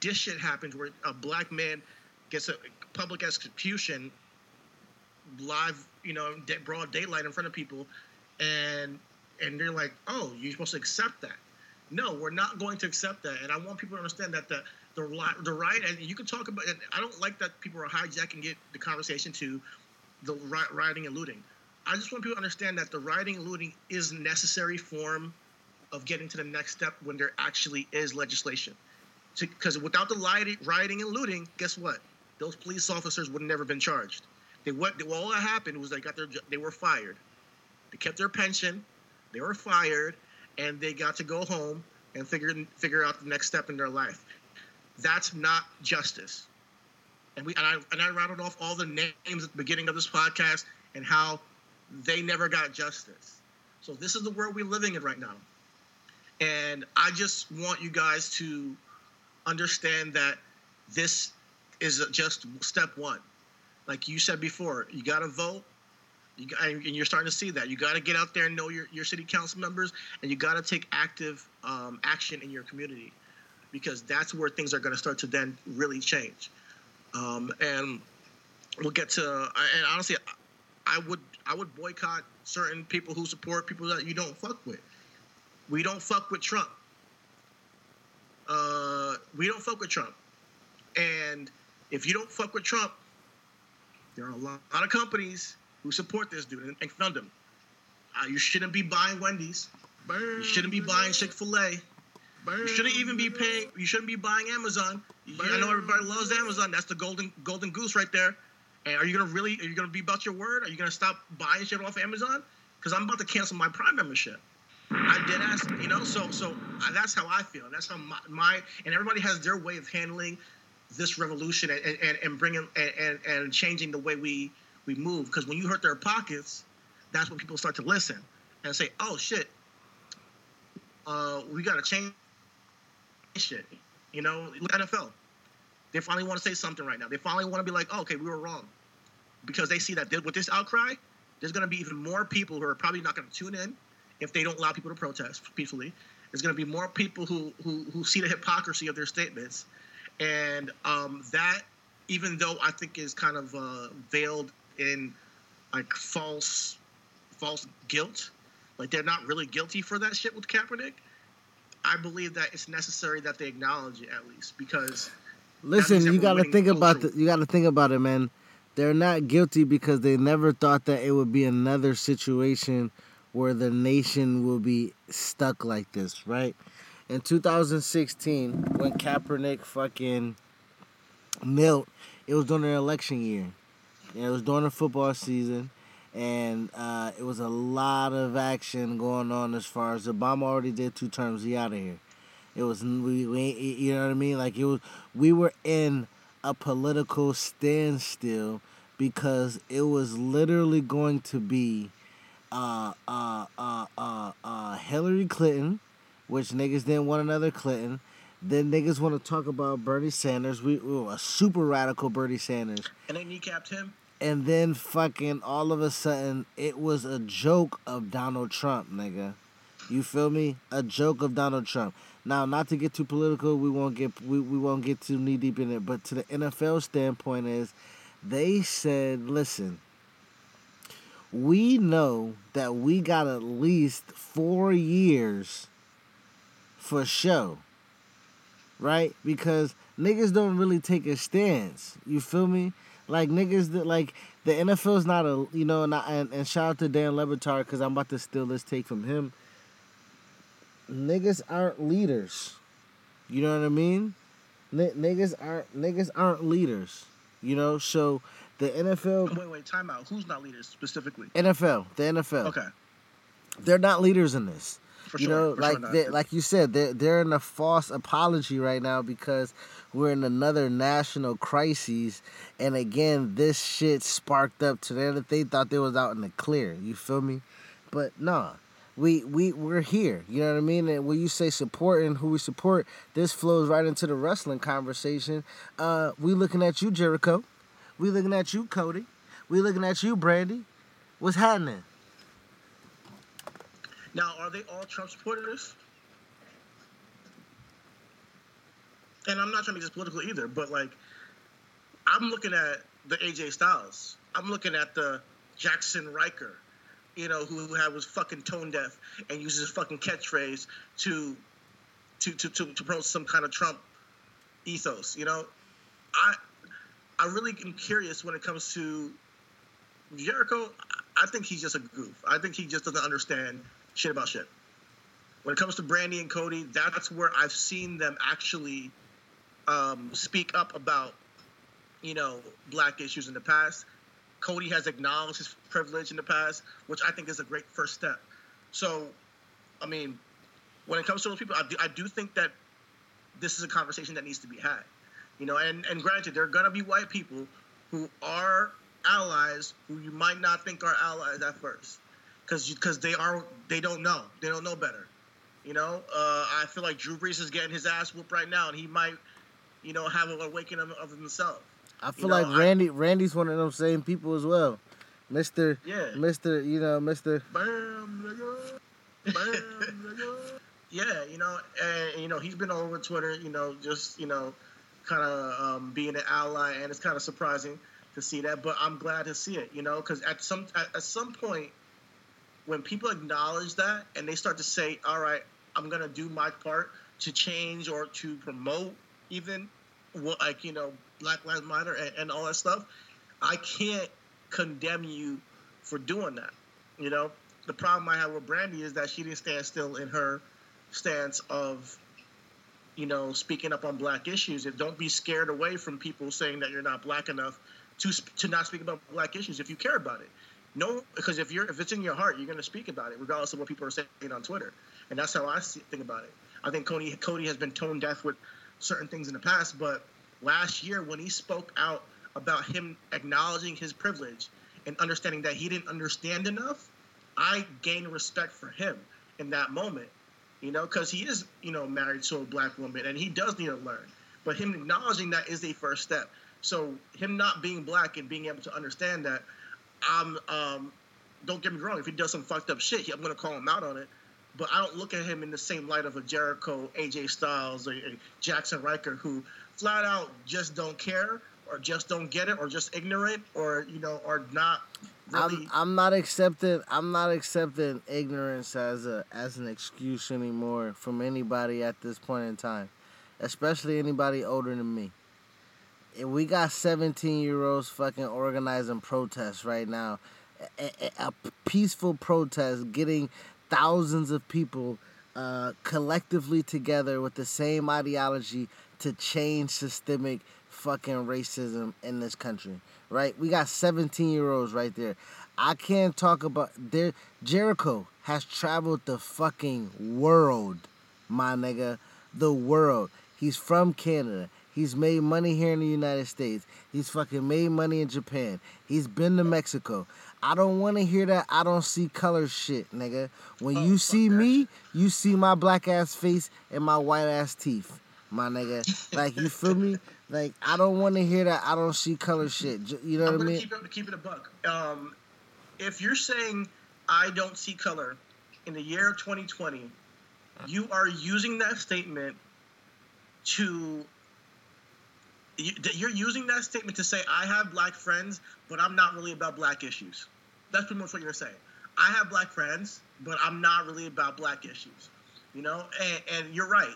[0.00, 1.82] this shit happens where a black man
[2.30, 2.54] gets a
[2.92, 4.10] public execution
[5.40, 7.86] live, you know, broad daylight in front of people.
[8.38, 8.98] And,
[9.42, 11.36] and they're like, oh, you're supposed to accept that
[11.90, 13.36] no, we're not going to accept that.
[13.42, 14.62] And I want people to understand that the
[14.94, 15.06] the,
[15.42, 16.76] the right, and you can talk about it.
[16.90, 19.60] I don't like that people are hijacking it, the conversation to
[20.22, 20.34] the
[20.72, 21.42] rioting and looting.
[21.86, 25.32] I just want people to understand that the rioting and looting is necessary form
[25.92, 28.74] of getting to the next step when there actually is legislation.
[29.38, 30.16] Because without the
[30.64, 31.98] rioting and looting, guess what?
[32.38, 34.24] Those police officers would have never been charged.
[34.64, 37.16] They what all that happened was they got their they were fired.
[37.92, 38.84] They kept their pension.
[39.32, 40.16] They were fired
[40.58, 43.88] and they got to go home and figure figure out the next step in their
[43.88, 44.24] life.
[44.98, 46.46] That's not justice.
[47.36, 49.94] And we and I and I rattled off all the names at the beginning of
[49.94, 51.40] this podcast and how
[52.04, 53.40] they never got justice.
[53.80, 55.34] So this is the world we're living in right now.
[56.40, 58.76] And I just want you guys to
[59.46, 60.36] understand that
[60.92, 61.32] this
[61.80, 63.20] is just step one.
[63.86, 65.62] Like you said before, you got to vote.
[66.36, 67.70] You and you're starting to see that.
[67.70, 70.36] You got to get out there and know your, your city council members, and you
[70.36, 73.10] got to take active um, action in your community
[73.72, 76.50] because that's where things are going to start to then really change.
[77.14, 78.00] Um, and
[78.82, 80.16] we'll get to, and honestly,
[80.86, 84.80] I would I would boycott certain people who support people that you don't fuck with.
[85.68, 86.68] We don't fuck with Trump.
[88.48, 90.14] Uh, we don't fuck with Trump.
[90.96, 91.50] And
[91.90, 92.92] if you don't fuck with Trump,
[94.16, 97.30] there are a lot, of companies who support this dude and, and fund him.
[98.18, 99.68] Uh, you shouldn't be buying Wendy's.
[100.08, 101.72] You shouldn't be buying Chick Fil A.
[102.48, 103.70] You shouldn't even be paying.
[103.76, 105.02] You shouldn't be buying Amazon.
[105.40, 106.70] I know everybody loves Amazon.
[106.70, 108.36] That's the golden golden goose right there.
[108.86, 109.58] And are you gonna really?
[109.60, 110.62] Are you gonna be about your word?
[110.64, 112.42] Are you gonna stop buying shit off Amazon?
[112.78, 114.40] Because I'm about to cancel my Prime membership.
[114.92, 116.04] I did ask, you know.
[116.04, 116.54] So so
[116.92, 117.64] that's how I feel.
[117.70, 120.38] That's how my, my and everybody has their way of handling
[120.96, 124.52] this revolution and and, and bringing and, and and changing the way we
[124.86, 125.26] we move.
[125.26, 126.64] Because when you hurt their pockets,
[127.10, 128.22] that's when people start to listen
[128.62, 129.48] and say, "Oh shit,
[131.08, 132.12] uh, we got to change
[133.34, 133.66] shit."
[134.12, 135.10] You know, NFL.
[135.92, 137.08] They finally want to say something right now.
[137.08, 138.68] They finally want to be like, oh, "Okay, we were wrong,"
[139.44, 140.94] because they see that with this outcry,
[141.40, 143.76] there's going to be even more people who are probably not going to tune in
[144.20, 145.92] if they don't allow people to protest peacefully.
[146.30, 149.64] There's going to be more people who who who see the hypocrisy of their statements,
[150.20, 151.62] and um, that,
[152.08, 155.14] even though I think is kind of uh, veiled in
[155.72, 156.78] like false
[157.38, 158.30] false guilt,
[158.78, 160.94] like they're not really guilty for that shit with Kaepernick.
[161.84, 165.10] I believe that it's necessary that they acknowledge it at least because.
[165.62, 168.30] Listen, you got to think about the, you got to think about it, man.
[168.74, 172.90] They're not guilty because they never thought that it would be another situation
[173.32, 176.54] where the nation will be stuck like this, right?
[177.08, 180.36] In 2016, when Kaepernick fucking
[181.44, 181.88] knelt,
[182.26, 183.46] it was during the election year.
[184.14, 185.70] And it was during the football season,
[186.14, 190.72] and uh, it was a lot of action going on as far as Obama already
[190.72, 191.42] did two terms.
[191.42, 191.98] He out of here.
[192.56, 194.38] It was we, we you know what I mean?
[194.38, 194.80] Like it was
[195.14, 196.08] we were in
[196.42, 198.62] a political standstill
[198.96, 201.90] because it was literally going to be
[202.50, 205.80] uh uh uh uh, uh Hillary Clinton,
[206.28, 208.00] which niggas didn't want another Clinton.
[208.40, 210.62] Then niggas want to talk about Bernie Sanders.
[210.62, 212.86] We, we were a super radical Bernie Sanders.
[213.08, 213.94] And they kneecapped him.
[214.20, 219.34] And then fucking all of a sudden it was a joke of Donald Trump, nigga.
[219.90, 220.56] You feel me?
[220.72, 221.94] A joke of Donald Trump.
[222.26, 225.36] Now, not to get too political, we won't get we, we won't get too knee
[225.36, 225.86] deep in it.
[225.86, 227.72] But to the NFL standpoint, is
[228.20, 229.78] they said, listen,
[231.32, 235.68] we know that we got at least four years
[236.76, 237.58] for show,
[238.80, 239.14] right?
[239.24, 241.96] Because niggas don't really take a stance.
[242.06, 242.72] You feel me?
[243.06, 246.78] Like niggas that like the NFL's not a you know, and and, and shout out
[246.78, 249.32] to Dan Le because I'm about to steal this take from him
[250.90, 252.54] niggas aren't leaders.
[253.28, 254.14] You know what I mean?
[254.72, 257.04] N- niggas aren't niggas aren't leaders.
[257.42, 258.22] You know, so
[258.58, 259.36] the NFL.
[259.36, 260.08] Wait, wait, time out.
[260.08, 261.28] Who's not leaders specifically?
[261.34, 262.46] NFL, the NFL.
[262.46, 262.66] Okay.
[263.58, 264.78] They're not leaders in this.
[265.08, 267.38] For you sure, know, for like sure they, like you said, they're they're in a
[267.38, 269.54] false apology right now because
[269.94, 272.22] we're in another national crisis,
[272.58, 276.22] and again, this shit sparked up to them that they thought they was out in
[276.22, 276.74] the clear.
[276.74, 277.40] You feel me?
[277.92, 278.54] But nah,
[278.96, 280.24] we we we're here.
[280.28, 280.88] You know what I mean?
[280.88, 285.44] And when you say supporting who we support, this flows right into the wrestling conversation.
[285.78, 287.44] Uh, we looking at you, Jericho.
[287.98, 289.04] We looking at you, Cody.
[289.48, 290.64] We looking at you, Brandi.
[291.18, 291.82] What's happening?
[294.14, 295.74] Now, are they all Trump supporters?
[299.28, 300.90] And I'm not trying to be just political either, but like,
[302.06, 304.16] I'm looking at the AJ Styles.
[304.34, 305.20] I'm looking at the
[305.58, 306.56] Jaxson Ryker
[307.16, 308.96] you know, who had was fucking tone deaf
[309.30, 310.66] and uses his fucking catchphrase
[310.98, 311.36] to
[312.20, 313.78] to to to, to promote some kind of Trump
[314.64, 315.16] ethos.
[315.16, 315.44] You know,
[316.14, 316.34] I
[317.18, 319.10] I really am curious when it comes to
[320.14, 320.70] Jericho.
[321.20, 322.22] I think he's just a goof.
[322.28, 323.62] I think he just doesn't understand
[323.94, 324.46] shit about shit.
[325.42, 328.90] When it comes to Brandi and Cody, that's where I've seen them actually
[329.66, 331.14] um, speak up about,
[332.02, 332.40] you know,
[332.70, 333.86] black issues in the past.
[334.40, 337.94] Cody has acknowledged his privilege in the past, which I think is a great first
[337.94, 338.20] step.
[338.72, 339.08] So,
[339.80, 340.18] I mean,
[340.86, 342.52] when it comes to those people, I do, I do think that
[343.40, 344.82] this is a conversation that needs to be had.
[345.38, 347.46] You know, and and granted, there are gonna be white people
[347.90, 348.70] who are
[349.04, 351.98] allies who you might not think are allies at first,
[352.44, 355.06] because because they are they don't know they don't know better.
[355.64, 358.68] You know, uh, I feel like Drew Brees is getting his ass whooped right now,
[358.68, 359.14] and he might,
[359.82, 361.60] you know, have an awakening of, of himself.
[362.02, 364.78] I feel You know, like I- Randy Randy's one of them same people as well.
[365.30, 366.14] Mister Yeah.
[366.14, 367.64] Mister, you know, Mister Bam,
[368.24, 369.34] nigga.
[369.34, 369.34] Bam,
[370.04, 370.36] nigga.
[370.88, 374.26] Yeah, you know, and you know he's been all over Twitter, you know, just you
[374.26, 374.54] know,
[375.04, 377.78] kind of um, being an ally, and it's kind of surprising
[378.14, 380.86] to see that, but I'm glad to see it, you know, because at some at,
[380.94, 381.70] at some point,
[382.66, 385.42] when people acknowledge that and they start to say, "All right,
[385.74, 386.90] I'm gonna do my part
[387.20, 388.94] to change or to promote,"
[389.28, 389.68] even
[390.16, 392.84] like you know, Black Lives Matter and, and all that stuff,
[393.40, 394.08] I can't
[394.50, 395.40] condemn you
[395.82, 396.50] for doing that.
[396.98, 397.30] You know,
[397.66, 400.40] the problem I have with Brandi is that she didn't stand still in her
[400.90, 401.96] stance of,
[402.94, 404.66] you know, speaking up on black issues.
[404.66, 407.58] And don't be scared away from people saying that you're not black enough
[407.98, 410.30] to to not speak about black issues if you care about it.
[410.74, 413.18] No, because if you're if it's in your heart, you're going to speak about it,
[413.18, 414.72] regardless of what people are saying on Twitter.
[415.10, 416.32] And that's how I see, think about it.
[416.62, 418.36] I think Cody Cody has been tone deaf with
[418.78, 420.04] certain things in the past, but
[420.42, 422.02] last year when he spoke out
[422.34, 424.48] about him acknowledging his privilege
[424.86, 426.86] and understanding that he didn't understand enough,
[427.36, 428.98] I gained respect for him
[429.38, 430.08] in that moment.
[430.60, 433.58] You know, because he is, you know, married to a black woman and he does
[433.58, 434.06] need to learn.
[434.44, 436.30] But him acknowledging that is a first step.
[436.62, 439.42] So him not being black and being able to understand that,
[440.08, 440.92] I'm, um,
[441.44, 443.68] don't get me wrong, if he does some fucked up shit, I'm gonna call him
[443.68, 444.08] out on it.
[444.56, 447.86] But I don't look at him in the same light of a Jericho, AJ Styles,
[447.86, 449.42] or, or Jaxson Ryker, who
[449.76, 453.98] flat out just don't care, or just don't get it, or just ignorant, or you
[453.98, 454.82] know, are not
[455.30, 455.66] really.
[455.66, 461.20] I'm I'm not accepting I'm not accepting ignorance as a as an excuse anymore from
[461.20, 462.88] anybody at this point in time,
[463.40, 465.10] especially anybody older than me.
[466.18, 470.18] If we got 17 year olds fucking organizing protests right now,
[470.78, 471.32] a, a, a
[471.66, 473.28] peaceful protest, getting
[473.68, 474.98] thousands of people
[475.34, 478.68] uh, collectively together with the same ideology
[479.00, 483.38] to change systemic fucking racism in this country, right?
[483.38, 485.16] We got 17 year olds right there.
[485.58, 487.12] I can't talk about there.
[487.42, 490.78] Jericho has traveled the fucking world,
[491.28, 491.98] my nigga,
[492.34, 493.10] the world.
[493.38, 494.48] He's from Canada.
[494.74, 496.66] He's made money here in the United States.
[496.92, 498.60] He's fucking made money in Japan.
[498.86, 500.06] He's been to Mexico.
[500.46, 503.30] I don't want to hear that I don't see color shit, nigga.
[503.58, 507.98] When you see me, you see my black ass face and my white ass teeth,
[508.30, 508.86] my nigga.
[509.12, 509.96] Like you feel me?
[510.28, 512.80] Like I don't want to hear that I don't see color shit.
[513.04, 513.60] You know I'm what I mean?
[513.60, 514.50] keep it keep it a buck.
[514.68, 515.14] Um,
[515.78, 516.66] if you're saying
[517.08, 518.16] I don't see color
[518.66, 519.88] in the year of 2020,
[520.66, 522.34] you are using that statement
[523.44, 524.04] to.
[525.58, 529.54] You're using that statement to say I have black friends, but I'm not really about
[529.54, 530.26] black issues.
[530.76, 531.54] That's pretty much what you're saying.
[531.96, 535.08] I have black friends, but I'm not really about black issues.
[535.54, 536.94] You know, and, and you're right.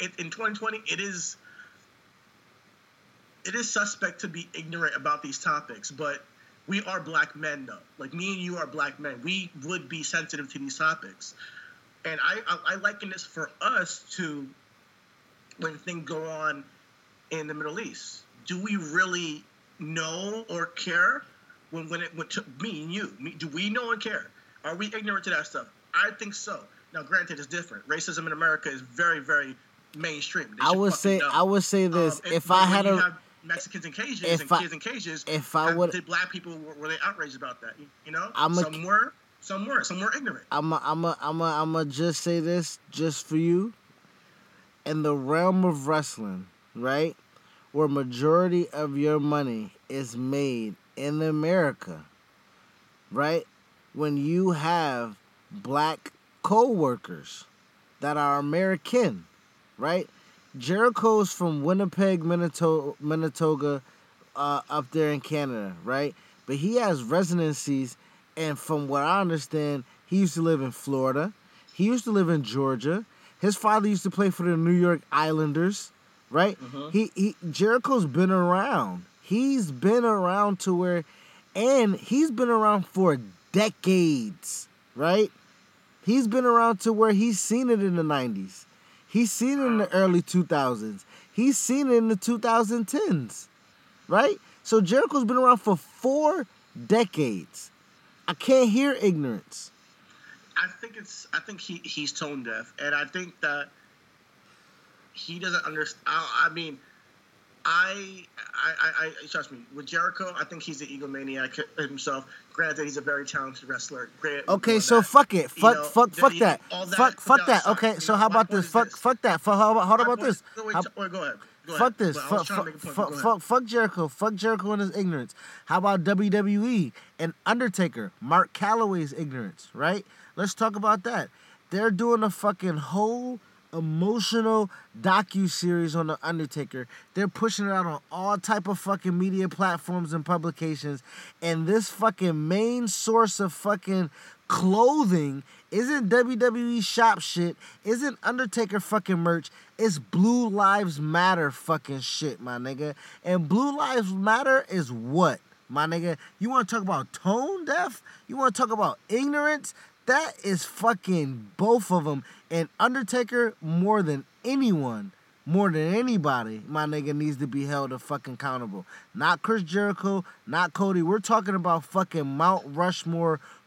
[0.00, 1.36] It, in 2020, it is
[3.44, 6.24] it is suspect to be ignorant about these topics, but
[6.66, 7.80] we are black men though.
[7.98, 9.20] Like me and you are black men.
[9.22, 11.34] We would be sensitive to these topics.
[12.06, 14.48] And I, I, I liken this for us to
[15.58, 16.64] when things go on
[17.30, 18.22] in the Middle East.
[18.46, 19.44] Do we really
[19.78, 21.22] know or care
[21.72, 23.12] when when it went to me and you?
[23.18, 24.30] Me, do we know and care?
[24.64, 25.66] Are we ignorant to that stuff?
[25.92, 26.60] I think so.
[26.94, 27.88] Now, granted, it's different.
[27.88, 29.56] Racism in America is very, very
[29.96, 30.54] mainstream.
[30.60, 31.28] I would say know.
[31.32, 32.20] I would say this.
[32.24, 35.24] Um, if but I had a Mexicans in cages if and I- kids in cages,
[35.26, 37.72] if I would- did black people were, were they outraged about that?
[37.78, 40.44] You, you know, I'm a- some were, some were, some were ignorant.
[40.52, 43.72] I'm a, I'm a, I'm a, I'm a just say this just for you.
[44.84, 47.16] In the realm of wrestling, right,
[47.72, 52.04] where majority of your money is made in America,
[53.10, 53.46] right,
[53.94, 55.16] when you have
[55.50, 56.12] black
[56.42, 57.44] co-workers
[58.00, 59.26] that are American,
[59.78, 60.08] right?
[60.58, 63.82] Jericho's from Winnipeg, Manito- Manitoba,
[64.36, 66.14] uh, up there in Canada, right?
[66.46, 67.96] But he has residencies,
[68.36, 71.32] and from what I understand, he used to live in Florida.
[71.74, 73.04] He used to live in Georgia.
[73.40, 75.90] His father used to play for the New York Islanders,
[76.30, 76.56] right?
[76.92, 79.04] He, he Jericho's been around.
[79.22, 81.04] He's been around to where,
[81.54, 83.18] and he's been around for
[83.52, 85.30] decades, right?
[86.04, 88.64] He's been around to where he's seen it in the 90s.
[89.08, 91.04] He's seen it in the early 2000s.
[91.32, 93.46] He's seen it in the 2010s,
[94.08, 94.36] right?
[94.62, 96.46] So Jericho's been around for four
[96.86, 97.70] decades.
[98.26, 99.70] I can't hear ignorance.
[100.56, 101.26] I think it's.
[101.32, 103.68] I think he he's tone deaf, and I think that
[105.12, 106.04] he doesn't understand.
[106.06, 106.78] I, I mean,
[107.64, 108.72] I, I,
[109.06, 109.58] I, trust me.
[109.74, 112.26] With Jericho, I think he's an egomaniac himself.
[112.52, 114.10] Granted, he's a very talented wrestler.
[114.20, 114.44] Great.
[114.48, 115.02] Okay, so that.
[115.06, 115.50] fuck it.
[115.50, 116.60] Fuck, know, fuck, fuck that.
[116.70, 117.62] that- Fuck, fuck that.
[117.62, 117.72] sorry.
[117.76, 118.66] Okay, You so how about this?
[118.68, 118.98] Fuck, this.
[118.98, 119.40] fuck that.
[119.40, 120.42] Fuck, how about, how about point- this?
[120.56, 121.36] no, wait, How- wait, go ahead.
[121.66, 122.14] Go Fuck ahead.
[122.14, 122.16] this.
[122.16, 123.14] Fuck, was trying to fuck, make a point.
[123.14, 124.08] fuck, fuck, fuck Jericho.
[124.08, 125.32] Fuck Jericho and his ignorance.
[125.66, 128.10] How about WWE and Undertaker?
[128.20, 130.04] Mark Calaway's ignorance, right?
[130.34, 131.28] Let's talk about that.
[131.70, 133.38] They're doing a fucking whole
[133.72, 134.70] emotional
[135.00, 136.86] docu series on the Undertaker.
[137.14, 141.02] They're pushing it out on all type of fucking media platforms and publications.
[141.40, 144.10] And this fucking main source of fucking
[144.48, 152.40] clothing isn't WWE shop shit, isn't Undertaker fucking merch, it's Blue Lives Matter fucking shit,
[152.40, 152.94] my nigga.
[153.24, 156.18] And Blue Lives Matter is what, my nigga?
[156.38, 158.02] You want to talk about tone deaf?
[158.28, 159.72] You want to talk about ignorance?
[160.06, 162.24] That is fucking both of them.
[162.50, 165.12] And Undertaker, more than anyone,
[165.46, 168.84] more than anybody, my nigga needs to be held a fucking accountable.
[169.14, 171.02] Not Chris Jericho, not Cody.
[171.02, 173.40] We're talking about fucking Mount Rushmore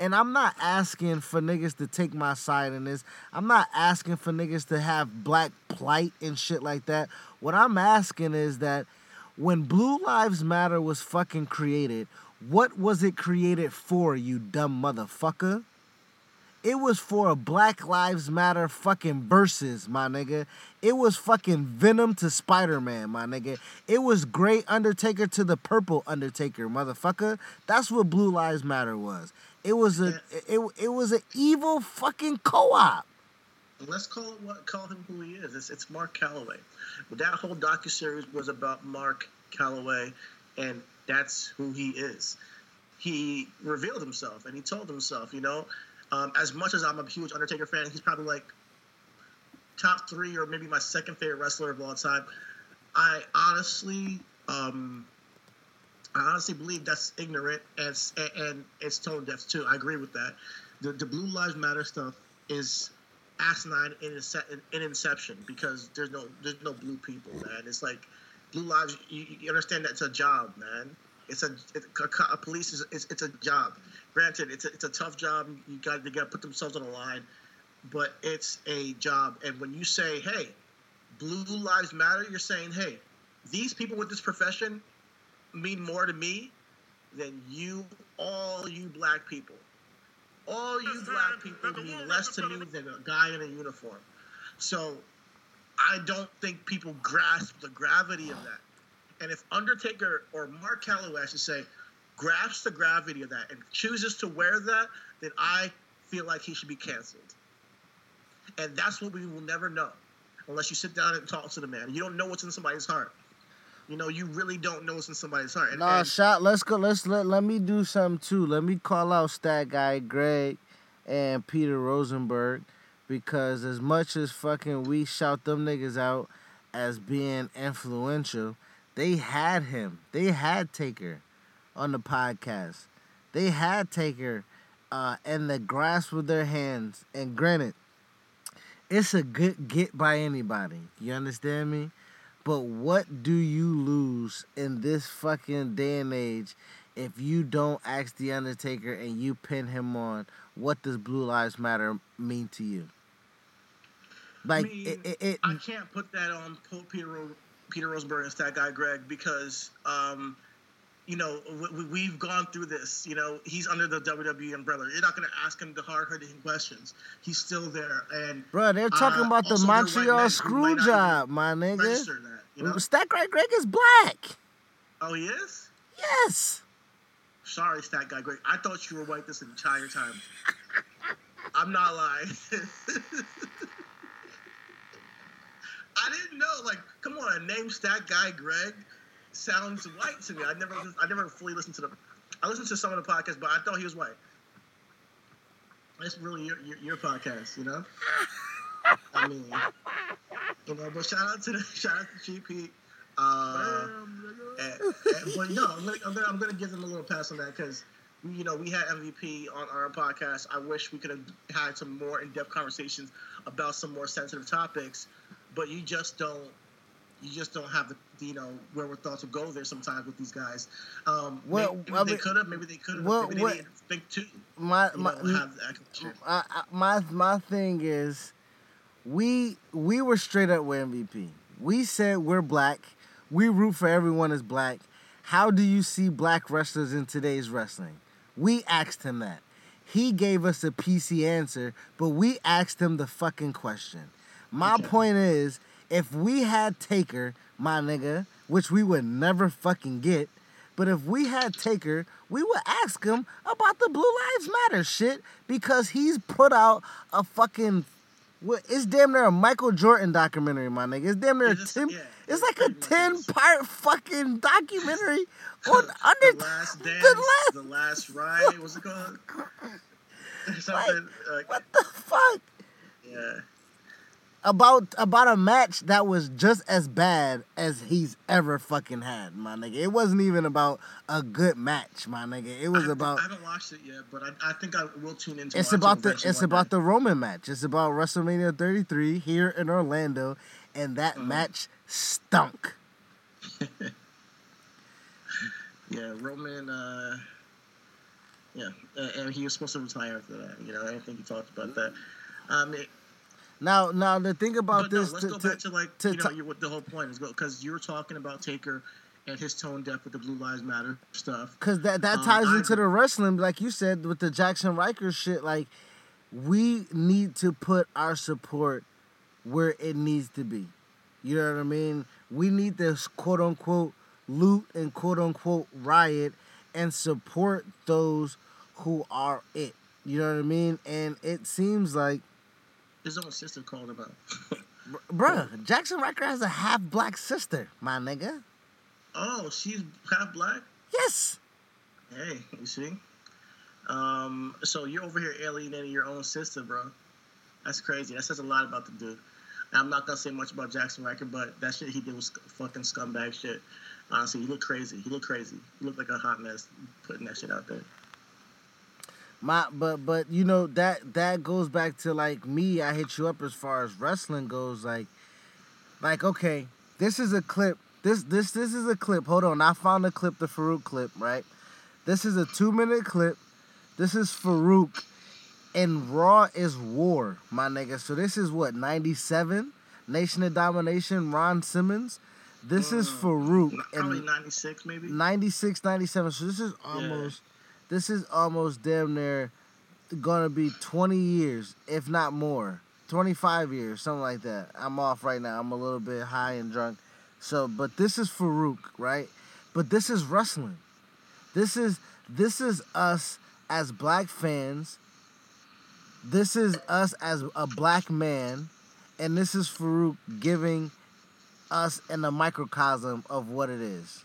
[0.00, 3.04] And I'm not asking for niggas to take my side in this.
[3.32, 7.08] I'm not asking for niggas to have black plight and shit like that.
[7.40, 8.86] What I'm asking is that
[9.36, 12.08] when Blue Lives Matter was fucking created,
[12.48, 15.64] what was it created for, you dumb motherfucker?
[16.64, 20.46] It was for a Black Lives Matter fucking versus, my nigga.
[20.80, 23.58] It was fucking Venom to Spider Man, my nigga.
[23.86, 27.38] It was Great Undertaker to the Purple Undertaker, motherfucker.
[27.66, 29.34] That's what Blue Lives Matter was.
[29.64, 33.06] It was a it, it was an evil fucking co-op.
[33.86, 35.54] Let's call it what call him who he is.
[35.54, 36.58] It's, it's Mark Calaway.
[37.12, 40.12] That whole docu series was about Mark Calaway,
[40.58, 42.36] and that's who he is.
[42.98, 45.66] He revealed himself, and he told himself, you know,
[46.12, 48.44] um, as much as I'm a huge Undertaker fan, he's probably like
[49.80, 52.24] top three or maybe my second favorite wrestler of all time.
[52.94, 55.06] I honestly, um,
[56.14, 57.96] I honestly believe that's ignorant and
[58.36, 59.66] and it's tone deaf too.
[59.68, 60.34] I agree with that.
[60.80, 62.14] The the Blue Lives Matter stuff
[62.48, 62.90] is
[63.40, 64.20] asinine in,
[64.72, 67.64] in inception because there's no there's no blue people, man.
[67.66, 67.98] It's like
[68.52, 68.96] blue lives.
[69.08, 70.94] You, you understand that it's a job, man.
[71.28, 73.72] It's a, it's a, a police is it's, it's a job.
[74.12, 75.48] Granted, it's a, it's a tough job.
[75.66, 77.22] You got they got to put themselves on the line,
[77.90, 79.38] but it's a job.
[79.44, 80.48] And when you say, "Hey,
[81.18, 82.98] blue lives matter," you're saying, "Hey,
[83.50, 84.80] these people with this profession
[85.54, 86.50] mean more to me
[87.16, 87.84] than you,
[88.18, 89.56] all you black people.
[90.46, 93.98] All you black people mean less to me than a guy in a uniform.
[94.58, 94.96] So
[95.78, 99.22] I don't think people grasp the gravity of that.
[99.22, 101.62] And if Undertaker or Mark Calaway, I should say,
[102.16, 104.88] grasps the gravity of that and chooses to wear that,
[105.20, 105.72] then I
[106.08, 107.22] feel like he should be canceled.
[108.58, 109.88] And that's what we will never know
[110.46, 111.94] unless you sit down and talk to the man.
[111.94, 113.12] You don't know what's in somebody's heart.
[113.88, 115.70] You know, you really don't know what's in somebody's heart.
[115.70, 116.42] And, Nah, and- shot.
[116.42, 116.76] Let's go.
[116.76, 118.46] Let's let let me do something too.
[118.46, 120.56] Let me call out Stat Guy Greg
[121.06, 122.62] and Peter Rosenberg
[123.08, 126.28] because as much as fucking we shout them niggas out
[126.72, 128.56] as being influential,
[128.94, 129.98] they had him.
[130.12, 131.20] They had Taker
[131.76, 132.86] on the podcast.
[133.32, 134.44] They had Taker
[134.90, 137.04] uh, in the grasp with their hands.
[137.14, 137.74] And granted,
[138.88, 140.80] it's a good get by anybody.
[141.00, 141.90] You understand me?
[142.44, 146.54] But what do you lose in this fucking day and age
[146.94, 150.26] if you don't ask The Undertaker and you pin him on?
[150.54, 152.88] What does Blue Lives Matter mean to you?
[154.44, 156.58] Like, I mean, it, it, it, I can't put that on
[156.90, 157.28] Peter,
[157.70, 160.36] Peter Rosenberg and Stat Guy Greg because um,
[161.06, 161.40] you know,
[161.72, 163.06] we, we've gone through this.
[163.06, 164.88] You know, he's under the WWE umbrella.
[164.92, 166.94] You're not going to ask him the hard hitting questions.
[167.22, 168.04] He's still there.
[168.12, 171.52] And bro, they're talking uh, about the also, there are white Montreal screw job, my
[171.52, 171.78] nigga.
[171.78, 172.76] that, you know?
[172.78, 174.36] Stat Guy Greg is black.
[175.00, 175.68] Oh, he is.
[175.98, 176.62] Yes.
[177.44, 178.38] Sorry, stat guy Greg.
[178.46, 180.14] I thought you were white this entire time.
[181.54, 182.28] I'm not lying.
[185.96, 186.46] I didn't know.
[186.64, 188.74] Like, come on, name stat guy Greg
[189.36, 190.42] sounds white to me.
[190.46, 191.90] I never, I never fully listened to the.
[192.42, 194.16] I listened to some of the podcasts, but I thought he was white.
[196.00, 197.84] That's really your, your, your podcast, you know.
[199.14, 199.44] I mean,
[200.66, 200.90] you know.
[200.92, 202.68] But shout out to the shout out to GP.
[203.16, 203.86] Uh,
[204.60, 204.94] and-
[205.36, 207.56] but no, I'm gonna, I'm gonna I'm gonna give them a little pass on that
[207.56, 207.84] because
[208.24, 210.46] you know we had MVP on our podcast.
[210.52, 211.20] I wish we could have
[211.54, 213.12] had some more in depth conversations
[213.46, 215.06] about some more sensitive topics,
[215.54, 216.48] but you just don't.
[217.24, 220.68] You just don't have the you know wherewithal to go there sometimes with these guys.
[221.06, 223.56] Um, Well, maybe, I they could have, maybe they could have, well, maybe what- they
[223.62, 224.26] didn't think too.
[224.58, 225.42] My my know.
[226.26, 228.32] I, I, my my thing is,
[229.06, 231.28] we we were straight up with MVP.
[231.58, 232.80] We said we're black.
[233.30, 234.80] We root for everyone as black.
[235.28, 238.00] How do you see black wrestlers in today's wrestling?
[238.36, 239.40] We asked him that.
[239.82, 244.10] He gave us a PC answer, but we asked him the fucking question.
[244.50, 244.84] My Okay.
[244.84, 245.58] point is,
[245.90, 250.28] if we had Taker, my nigga, which we would never fucking get,
[250.76, 255.22] but if we had Taker, we would ask him about the Blue Lives Matter shit
[255.46, 256.82] because he's put out
[257.12, 257.84] a fucking.
[258.40, 261.06] what- It's damn near a Michael Jordan documentary, my nigga.
[261.10, 261.88] It's damn near a It's ten.
[261.90, 265.24] yeah, it's it like a ten part fucking documentary
[265.70, 267.52] on under the last dance, the last.
[267.54, 268.58] the last ride.
[268.58, 269.18] What's it called?
[270.58, 272.40] Something like, What the fuck?
[273.08, 273.40] yeah.
[274.44, 279.56] About about a match that was just as bad as he's ever fucking had, my
[279.56, 279.76] nigga.
[279.76, 282.60] It wasn't even about a good match, my nigga.
[282.60, 285.14] It was I, about I haven't watched it yet, but I, I think I will
[285.14, 285.58] tune into.
[285.58, 286.76] it's about the it's about day.
[286.76, 287.48] the Roman match.
[287.48, 290.36] It's about WrestleMania 33 here in Orlando,
[290.74, 291.24] and that Uh-huh.
[291.26, 292.74] match stunk.
[295.90, 296.68] Yeah, Roman.
[296.70, 297.18] Uh,
[298.54, 300.56] yeah, and he was supposed to retire after that.
[300.66, 301.92] You know, I didn't think he talked about that.
[302.48, 302.88] Um, it,
[303.64, 306.16] Now, now the thing about no, this, let's to- go back to like to you
[306.16, 308.82] know ta- you, what the whole point is because you were talking about Taker
[309.26, 311.58] and his tone deaf with the Blue Lives Matter stuff.
[311.58, 314.76] Cause that that Um, ties I into the wrestling, like you said with the Jaxson
[314.76, 315.42] Ryker shit.
[315.42, 315.66] Like,
[316.30, 318.84] we need to put our support
[319.44, 320.66] where it needs to be.
[321.22, 322.04] You know what I mean?
[322.30, 323.94] We need this quote unquote
[324.28, 326.34] loot and quote unquote riot
[326.74, 328.36] and support those
[328.76, 329.74] who are it.
[330.04, 330.78] You know what I mean?
[330.84, 332.20] And it seems like,
[333.04, 334.58] His own sister called him out.
[335.12, 338.42] bruh, Jaxson Ryker has a half black sister, my nigga.
[339.14, 340.62] oh, she's half black.
[340.92, 341.38] Yes.
[342.14, 342.92] Hey, you see?
[343.88, 346.90] Um, so you're over here alienating your own sister, bro.
[347.64, 348.14] That's crazy.
[348.14, 349.18] That says a lot about the dude.
[349.72, 352.82] I'm not gonna say much about Jaxson Ryker, but that shit he did was fucking
[352.82, 353.60] scumbag shit.
[354.10, 354.98] Honestly, he looked crazy.
[355.00, 355.56] He looked crazy.
[355.80, 356.68] He looked like a hot mess
[357.06, 357.80] putting that shit out there.
[359.44, 362.80] My but but you know that that goes back to like me.
[362.80, 364.86] I hit you up as far as wrestling goes.
[364.86, 365.06] Like,
[366.00, 366.66] like okay,
[366.96, 367.76] this is a clip.
[368.02, 369.26] This this this is a clip.
[369.26, 371.10] Hold on, I found the clip, the Farouk clip.
[371.18, 371.44] Right,
[372.06, 373.36] this is a two minute clip.
[373.98, 375.04] This is Farouk,
[375.74, 378.00] and Raw is War, my nigga.
[378.00, 379.72] So this is what ninety seven,
[380.08, 382.18] Nation of Domination, Ron Simmons.
[382.62, 383.18] This is mm.
[383.20, 385.08] Farouk, Probably and 96, maybe.
[385.08, 386.32] 96, 97.
[386.32, 387.42] So this is almost,
[387.94, 389.52] this is almost damn near
[390.20, 392.80] gonna be 20 years, if not more.
[393.08, 394.70] 25 years, something like that.
[394.74, 395.60] I'm off right now.
[395.60, 396.98] I'm a little bit high and drunk.
[397.38, 399.28] So, but this is Farouk, right?
[399.74, 400.78] But this is wrestling.
[401.54, 403.38] This is this is us
[403.70, 404.98] as black fans.
[406.24, 408.70] This is us as a black man,
[409.18, 410.90] and this is Farouk giving
[411.70, 414.24] us in a microcosm of what it is.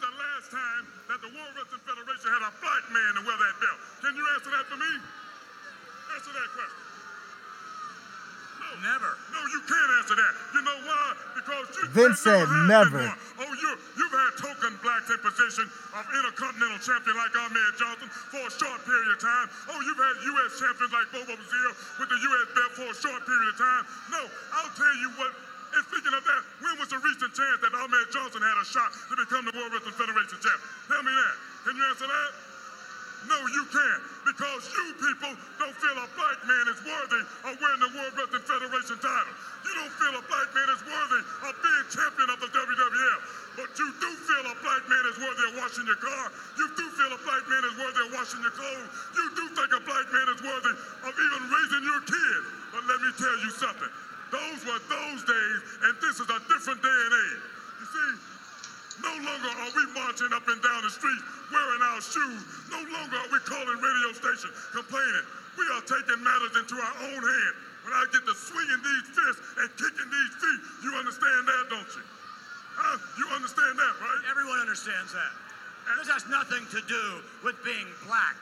[0.00, 1.56] the last time that the World
[2.26, 3.80] Wrestling Federation had a black man to wear that belt?
[4.02, 4.92] Can you answer that for me?
[6.14, 6.82] Answer that question.
[8.56, 8.70] No.
[8.82, 9.12] Never.
[9.30, 10.32] No, you can't answer that.
[10.52, 11.06] You know why?
[11.38, 12.66] Because you Vince that said never.
[12.66, 12.98] never.
[12.98, 13.46] has been one.
[13.46, 18.42] Oh, you you've had token blacks in position of intercontinental champion like Ahmed Johnson for
[18.42, 19.46] a short period of time.
[19.70, 20.58] Oh, you've had U.S.
[20.58, 21.72] champions like Bobo Brazil
[22.02, 22.46] with the U.S.
[22.58, 23.82] belt for a short period of time.
[24.10, 24.22] No,
[24.58, 25.45] I'll tell you what.
[25.76, 28.96] And speaking of that, when was the recent chance that Ahmed Johnson had a shot
[29.12, 30.72] to become the World Wrestling Federation champion?
[30.88, 31.34] Tell me that.
[31.68, 32.30] Can you answer that?
[33.28, 34.02] No, you can't.
[34.24, 38.46] Because you people don't feel a black man is worthy of winning the World Wrestling
[38.48, 39.34] Federation title.
[39.68, 43.20] You don't feel a black man is worthy of being champion of the WWF.
[43.60, 46.24] But you do feel a black man is worthy of washing your car.
[46.56, 48.88] You do feel a black man is worthy of washing your clothes.
[49.12, 50.72] You do think a black man is worthy
[51.04, 52.46] of even raising your kids.
[52.72, 54.05] But let me tell you something.
[54.30, 57.44] Those were those days, and this is a different day and age.
[57.78, 58.10] You see,
[59.06, 61.22] no longer are we marching up and down the street
[61.52, 62.42] wearing our shoes.
[62.72, 65.26] No longer are we calling radio stations complaining.
[65.54, 67.58] We are taking matters into our own hands.
[67.86, 71.92] When I get to swinging these fists and kicking these feet, you understand that, don't
[71.94, 72.04] you?
[72.74, 72.98] Huh?
[73.14, 74.22] You understand that, right?
[74.26, 75.32] Everyone understands that.
[75.86, 77.04] And this has nothing to do
[77.46, 78.34] with being black.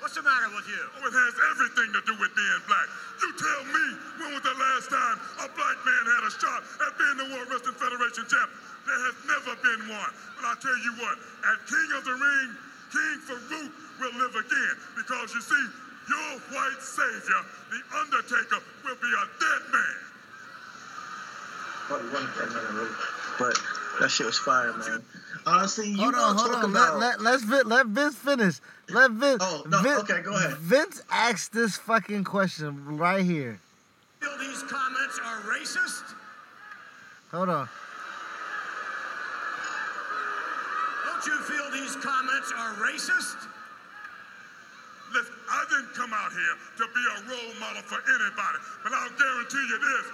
[0.00, 0.80] What's the matter with you?
[0.80, 2.88] Oh, it has everything to do with being black.
[3.20, 3.84] You tell me
[4.16, 7.52] when was the last time a black man had a shot at being the World
[7.52, 8.60] Wrestling Federation champion?
[8.88, 10.12] There has never been one.
[10.40, 11.20] But I tell you what,
[11.52, 12.48] at King of the Ring,
[12.88, 14.74] King Farouk will live again.
[14.96, 15.64] Because you see,
[16.08, 19.96] your white savior, the Undertaker, will be a dead man.
[23.36, 23.52] But
[23.98, 25.02] that shit was fire, man.
[25.46, 26.70] Honestly, you Hold want on, to hold talk on.
[26.70, 26.98] about.
[26.98, 28.60] Let, let, let's let Vince finish.
[28.90, 29.42] Let Vince.
[29.44, 30.56] Oh, no, Vin- okay, go ahead.
[30.58, 33.58] Vince asked this fucking question right here.
[34.20, 36.14] Feel these comments are racist?
[37.32, 37.68] Hold on.
[41.06, 43.46] Don't you feel these comments are racist?
[45.12, 49.10] Listen, I didn't come out here to be a role model for anybody, but I'll
[49.18, 50.06] guarantee you this.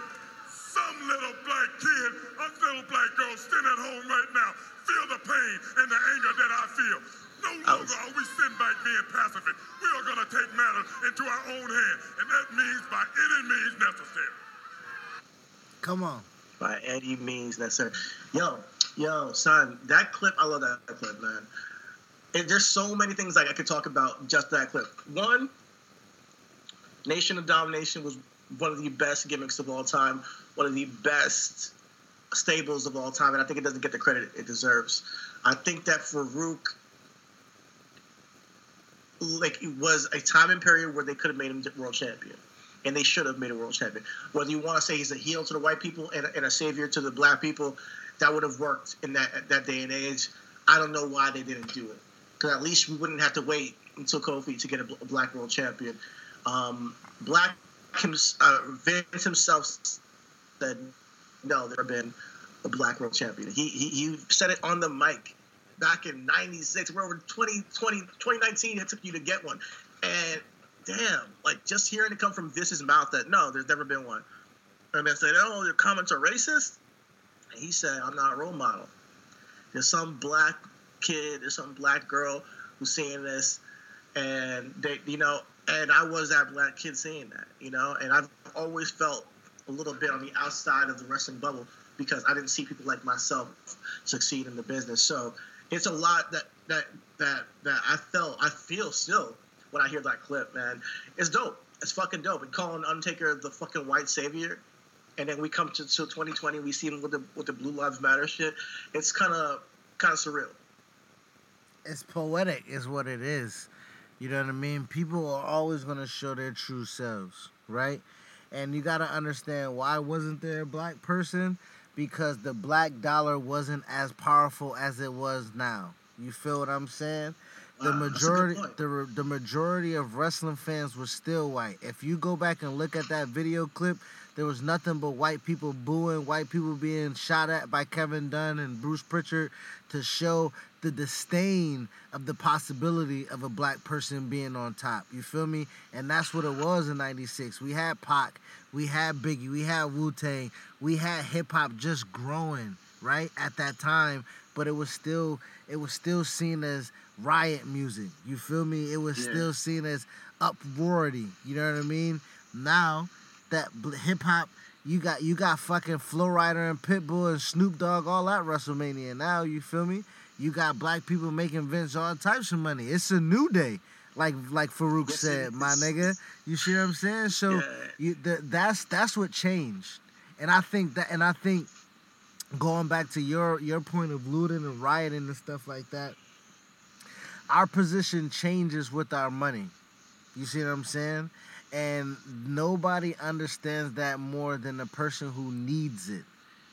[0.77, 4.51] Some little black kid, a little black girl sitting at home right now,
[4.85, 7.01] feel the pain and the anger that I feel.
[7.43, 9.57] No longer are we sitting back being pacifist.
[9.81, 13.41] We are going to take matters into our own hands, and that means by any
[13.49, 14.35] means necessary.
[15.83, 16.21] Come on.
[16.59, 17.93] by any means necessary.
[18.33, 18.59] Yo,
[18.97, 21.47] yo, son, that clip, I love that clip, man.
[22.35, 24.87] And there's so many things like I could talk about just that clip.
[25.13, 25.49] One,
[27.07, 28.19] Nation of Domination was
[28.59, 30.23] one of the best gimmicks of all time,
[30.57, 31.73] one of the best
[32.35, 35.03] stables of all time, and I think it doesn't get the credit it deserves.
[35.45, 36.75] I think that Farouk,
[39.21, 42.37] like, it was a time and period where they could have made him world champion
[42.85, 44.05] and they should have made a world champion.
[44.33, 46.51] Whether you want to say he's a heel to the white people and, and a
[46.51, 47.77] savior to the black people,
[48.19, 50.29] that would have worked in that that day and age.
[50.67, 51.99] I don't know why they didn't do it,
[52.35, 55.05] because at least we wouldn't have to wait until Kofi to get a, bl- a
[55.05, 55.97] black world champion.
[56.45, 57.57] Um, black
[58.41, 59.67] uh, Vince himself
[60.61, 60.79] said
[61.45, 62.13] no, there have been
[62.65, 63.51] a black world champion.
[63.51, 65.35] He, he he said it on the mic
[65.79, 66.93] back in '96.
[66.93, 68.79] We're over 20, 20, 2019.
[68.79, 69.61] It took you to get one,
[70.03, 70.41] and
[70.87, 74.07] damn, like just hearing it come from this Vince's mouth that no, there's never been
[74.07, 74.23] one.
[74.95, 76.79] And they said, oh, your comments are racist.
[77.53, 78.89] And he said, I'm not a role model.
[79.73, 80.55] There's some black
[81.03, 82.43] kid, there's some black girl
[82.79, 83.61] who's seeing this,
[84.15, 88.13] and they, you know, and I was that black kid seeing that, you know, and
[88.13, 89.27] I've always felt
[89.69, 92.87] a little bit on the outside of the wrestling bubble because I didn't see people
[92.87, 93.49] like myself
[94.05, 95.03] succeed in the business.
[95.03, 95.35] So
[95.71, 96.85] it's a lot that that
[97.19, 99.35] that that I felt, I feel still
[99.71, 100.83] when I hear that clip, man.
[101.17, 101.63] It's dope.
[101.83, 102.43] It's fucking dope.
[102.43, 104.59] And calling Undertaker the fucking white savior,
[105.19, 107.73] and then we come to, to 2020, we see him with the with the Blue
[107.73, 108.55] Lives Matter shit.
[108.95, 109.61] It's kind of
[109.99, 110.49] kind of surreal.
[111.85, 113.69] It's poetic, is what it is.
[114.19, 114.87] You know what I mean?
[114.87, 118.01] People are always to show their true selves, right?
[118.53, 121.59] And you got to understand why wasn't there a black person?
[121.95, 125.95] Because the black dollar wasn't as powerful as it was now.
[126.19, 127.35] You feel what I'm saying?
[127.81, 131.77] The Wow, that's majority, the the majority of wrestling fans were still white.
[131.83, 133.99] If you go back and look at that video clip,
[134.35, 138.59] there was nothing but white people booing, white people being shot at by Kevin Dunn
[138.59, 139.51] and Bruce Pritchard
[139.91, 140.53] to show
[140.87, 145.05] the disdain of the possibility of a black person being on top.
[145.13, 145.67] You feel me?
[145.93, 147.61] And that's what it was in 96.
[147.61, 148.41] We had Pac,
[148.73, 153.31] we had Biggie, we had Wu Tang, we had hip hop just growing, right?
[153.37, 154.25] At that time,
[154.55, 158.07] but it was still it was still seen as riot music.
[158.25, 158.93] You feel me?
[158.93, 159.31] It was Yeah.
[159.33, 160.07] still seen as
[160.41, 161.27] uproarity.
[161.45, 162.21] You know what I mean?
[162.55, 163.09] Now
[163.51, 163.69] that
[164.05, 164.49] hip hop,
[164.85, 169.17] you got you got fucking Flo Rida and Pitbull and Snoop Dogg all at WrestleMania.
[169.17, 170.05] Now you feel me?
[170.39, 172.89] You got black people making Vince all types of money.
[172.89, 173.79] It's a new day,
[174.15, 176.19] like like Farouk Yes, said, my nigga.
[176.47, 177.31] You see what I'm saying?
[177.31, 177.63] So Yeah.
[177.99, 179.99] you th- that's that's what changed,
[180.39, 181.69] and I think that and I think
[182.59, 186.13] going back to your your point of looting and rioting and stuff like that,
[187.49, 189.67] our position changes with our money.
[190.37, 191.31] You see what I'm saying?
[191.73, 192.17] And
[192.47, 196.25] nobody understands that more than the person who needs it.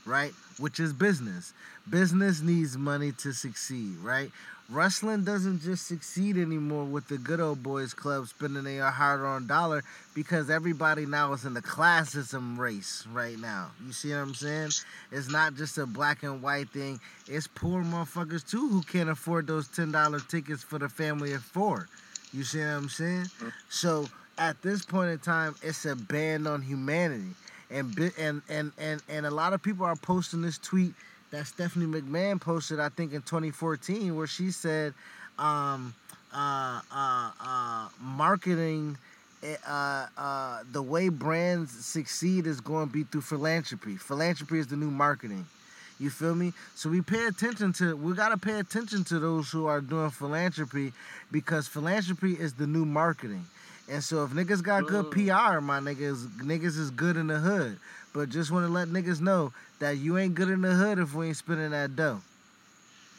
[0.06, 0.32] Right?
[0.60, 1.54] Which is business.
[1.90, 4.32] Business needs money to succeed, right?
[4.70, 9.50] Wrestling doesn't just succeed anymore with the good old boys club spending their hard earned
[9.50, 9.84] dollar
[10.16, 13.72] because everybody now is in the classism race right now.
[13.86, 14.72] You see what I'm saying?
[15.12, 17.00] It's not just a black and white thing.
[17.28, 21.44] It's poor motherfuckers too who can't afford those ten dollar tickets for the family of
[21.44, 21.88] four.
[22.32, 23.26] You see what I'm saying?
[23.26, 23.50] Mm-hmm.
[23.70, 27.36] So at this point in time, it's a ban on humanity,
[27.74, 30.94] and and and and and a lot of people are posting this tweet
[31.32, 34.94] that Stephanie McMahon posted, I think in 2014, where she said,
[35.40, 35.94] um,
[36.34, 38.98] uh, uh, uh, marketing.
[39.42, 43.98] eh, Uh, uh, the way brands succeed is going to be through philanthropy.
[43.98, 45.46] Philanthropy is the new marketing.
[46.00, 46.54] You feel me?
[46.76, 50.92] So we pay attention to we gotta pay attention to those who are doing philanthropy
[51.32, 53.46] because philanthropy is the new marketing.
[53.90, 57.78] And so if niggas got good PR, my niggas niggas is good in the hood.
[58.14, 61.28] But just wanna let niggas know that you ain't good in the hood if we
[61.28, 62.22] ain't spending that dough.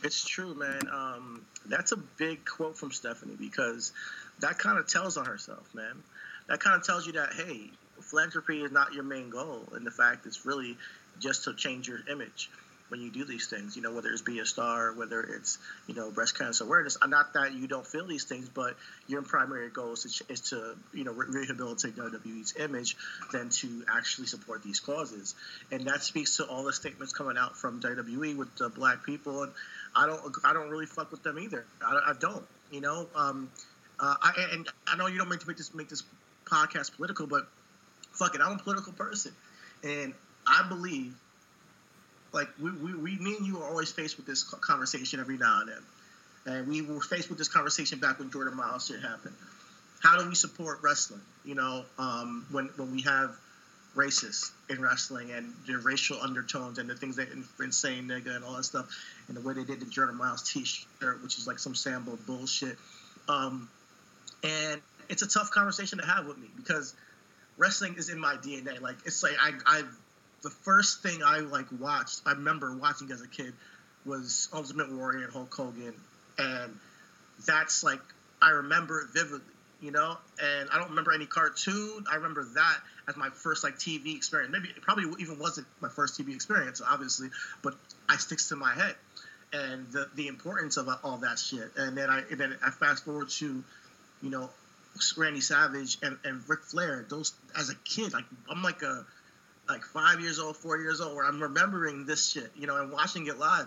[0.03, 0.89] It's true, man.
[0.93, 3.93] Um, that's a big quote from Stephanie because
[4.41, 6.03] that kind of tells on herself, man.
[6.49, 9.91] That kind of tells you that hey, philanthropy is not your main goal, and the
[9.91, 10.77] fact it's really
[11.21, 12.51] just to change your image
[12.95, 13.75] when you do these things.
[13.75, 16.97] You know, whether it's be a star, whether it's you know breast cancer awareness.
[17.03, 18.77] Uh, Not that you don't feel these things, but
[19.09, 22.97] your primary goal is to, is to you know re- rehabilitate WWE's image
[23.33, 25.35] than to actually support these causes.
[25.73, 29.43] And that speaks to all the statements coming out from WWE with the black people.
[29.43, 29.53] And
[29.97, 31.67] I don't I don't really fuck with them either.
[31.85, 32.45] I, I don't.
[32.71, 33.09] You know.
[33.17, 33.51] Um,
[33.99, 36.05] uh, I, and I know you don't mean to make this make this
[36.45, 37.49] podcast political, but
[38.13, 39.33] fuck it, I'm a political person,
[39.83, 40.15] and
[40.47, 41.15] I believe
[42.35, 45.61] like we, we, we me and you are always faced with this conversation every now
[45.61, 49.35] and then, and we were faced with this conversation back when Jordan Myles shit happened.
[50.03, 51.22] How do we support wrestling?
[51.45, 53.37] You know, um, when when we have
[53.95, 57.28] racist in wrestling and the racial undertones and the things that
[57.61, 58.87] insane nigga and all that stuff,
[59.28, 62.76] and the way they did the Jordan Myles T-shirt, which is like some Sambo bullshit.
[63.28, 63.68] Um,
[64.43, 66.95] and it's a tough conversation to have with me because
[67.57, 68.80] wrestling is in my DNA.
[68.80, 69.82] Like it's like I, I,
[70.45, 73.55] the first thing I like watched, I remember watching as a kid,
[74.05, 75.95] was Ultimate Warrior and Hulk Hogan,
[76.39, 76.79] and
[77.47, 78.01] that's like
[78.43, 79.41] I remember it vividly,
[79.81, 80.19] you know.
[80.41, 82.05] And I don't remember any cartoon.
[82.11, 82.77] I remember that
[83.09, 84.53] as my first like TV experience.
[84.53, 87.31] Maybe it probably even wasn't my first TV experience, obviously,
[87.63, 87.75] but
[88.07, 88.95] I sticks to my head.
[89.55, 92.71] And the, the importance of uh, all that shit, and then I and then I
[92.71, 93.65] fast forward to,
[94.21, 94.51] you know,
[95.17, 97.07] Randy Savage and, and Ric Flair.
[97.09, 99.07] Those as a kid, like I'm like a
[99.69, 102.93] like five years old, four years old, where I'm remembering this shit, you know, and
[102.93, 103.67] watching it live.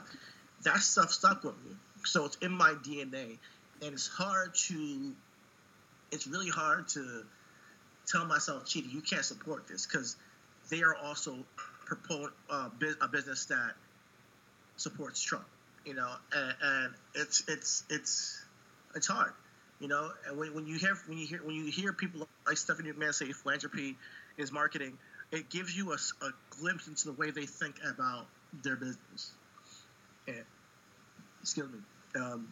[0.64, 1.76] That stuff stuck with me.
[2.06, 3.38] So it's in my DNA,
[3.82, 5.14] and it's hard to.
[6.12, 7.24] It's really hard to
[8.10, 10.16] tell myself, Chidi, you can't support this because
[10.70, 11.38] they are also
[11.86, 12.70] propon uh,
[13.02, 13.74] a business that
[14.78, 15.46] supports Trump,
[15.86, 18.42] you know, and, and it's it's it's
[18.96, 19.34] it's hard,
[19.80, 20.12] you know.
[20.28, 23.14] And when, when you hear when you hear when you hear people like Stephanie McMahon
[23.14, 23.98] say philanthropy
[24.38, 24.98] is marketing,
[25.32, 25.98] it gives you a
[26.52, 28.26] glimpse into the way they think about
[28.64, 29.32] their business.
[30.28, 30.44] And
[31.42, 31.80] excuse me,
[32.16, 32.48] um,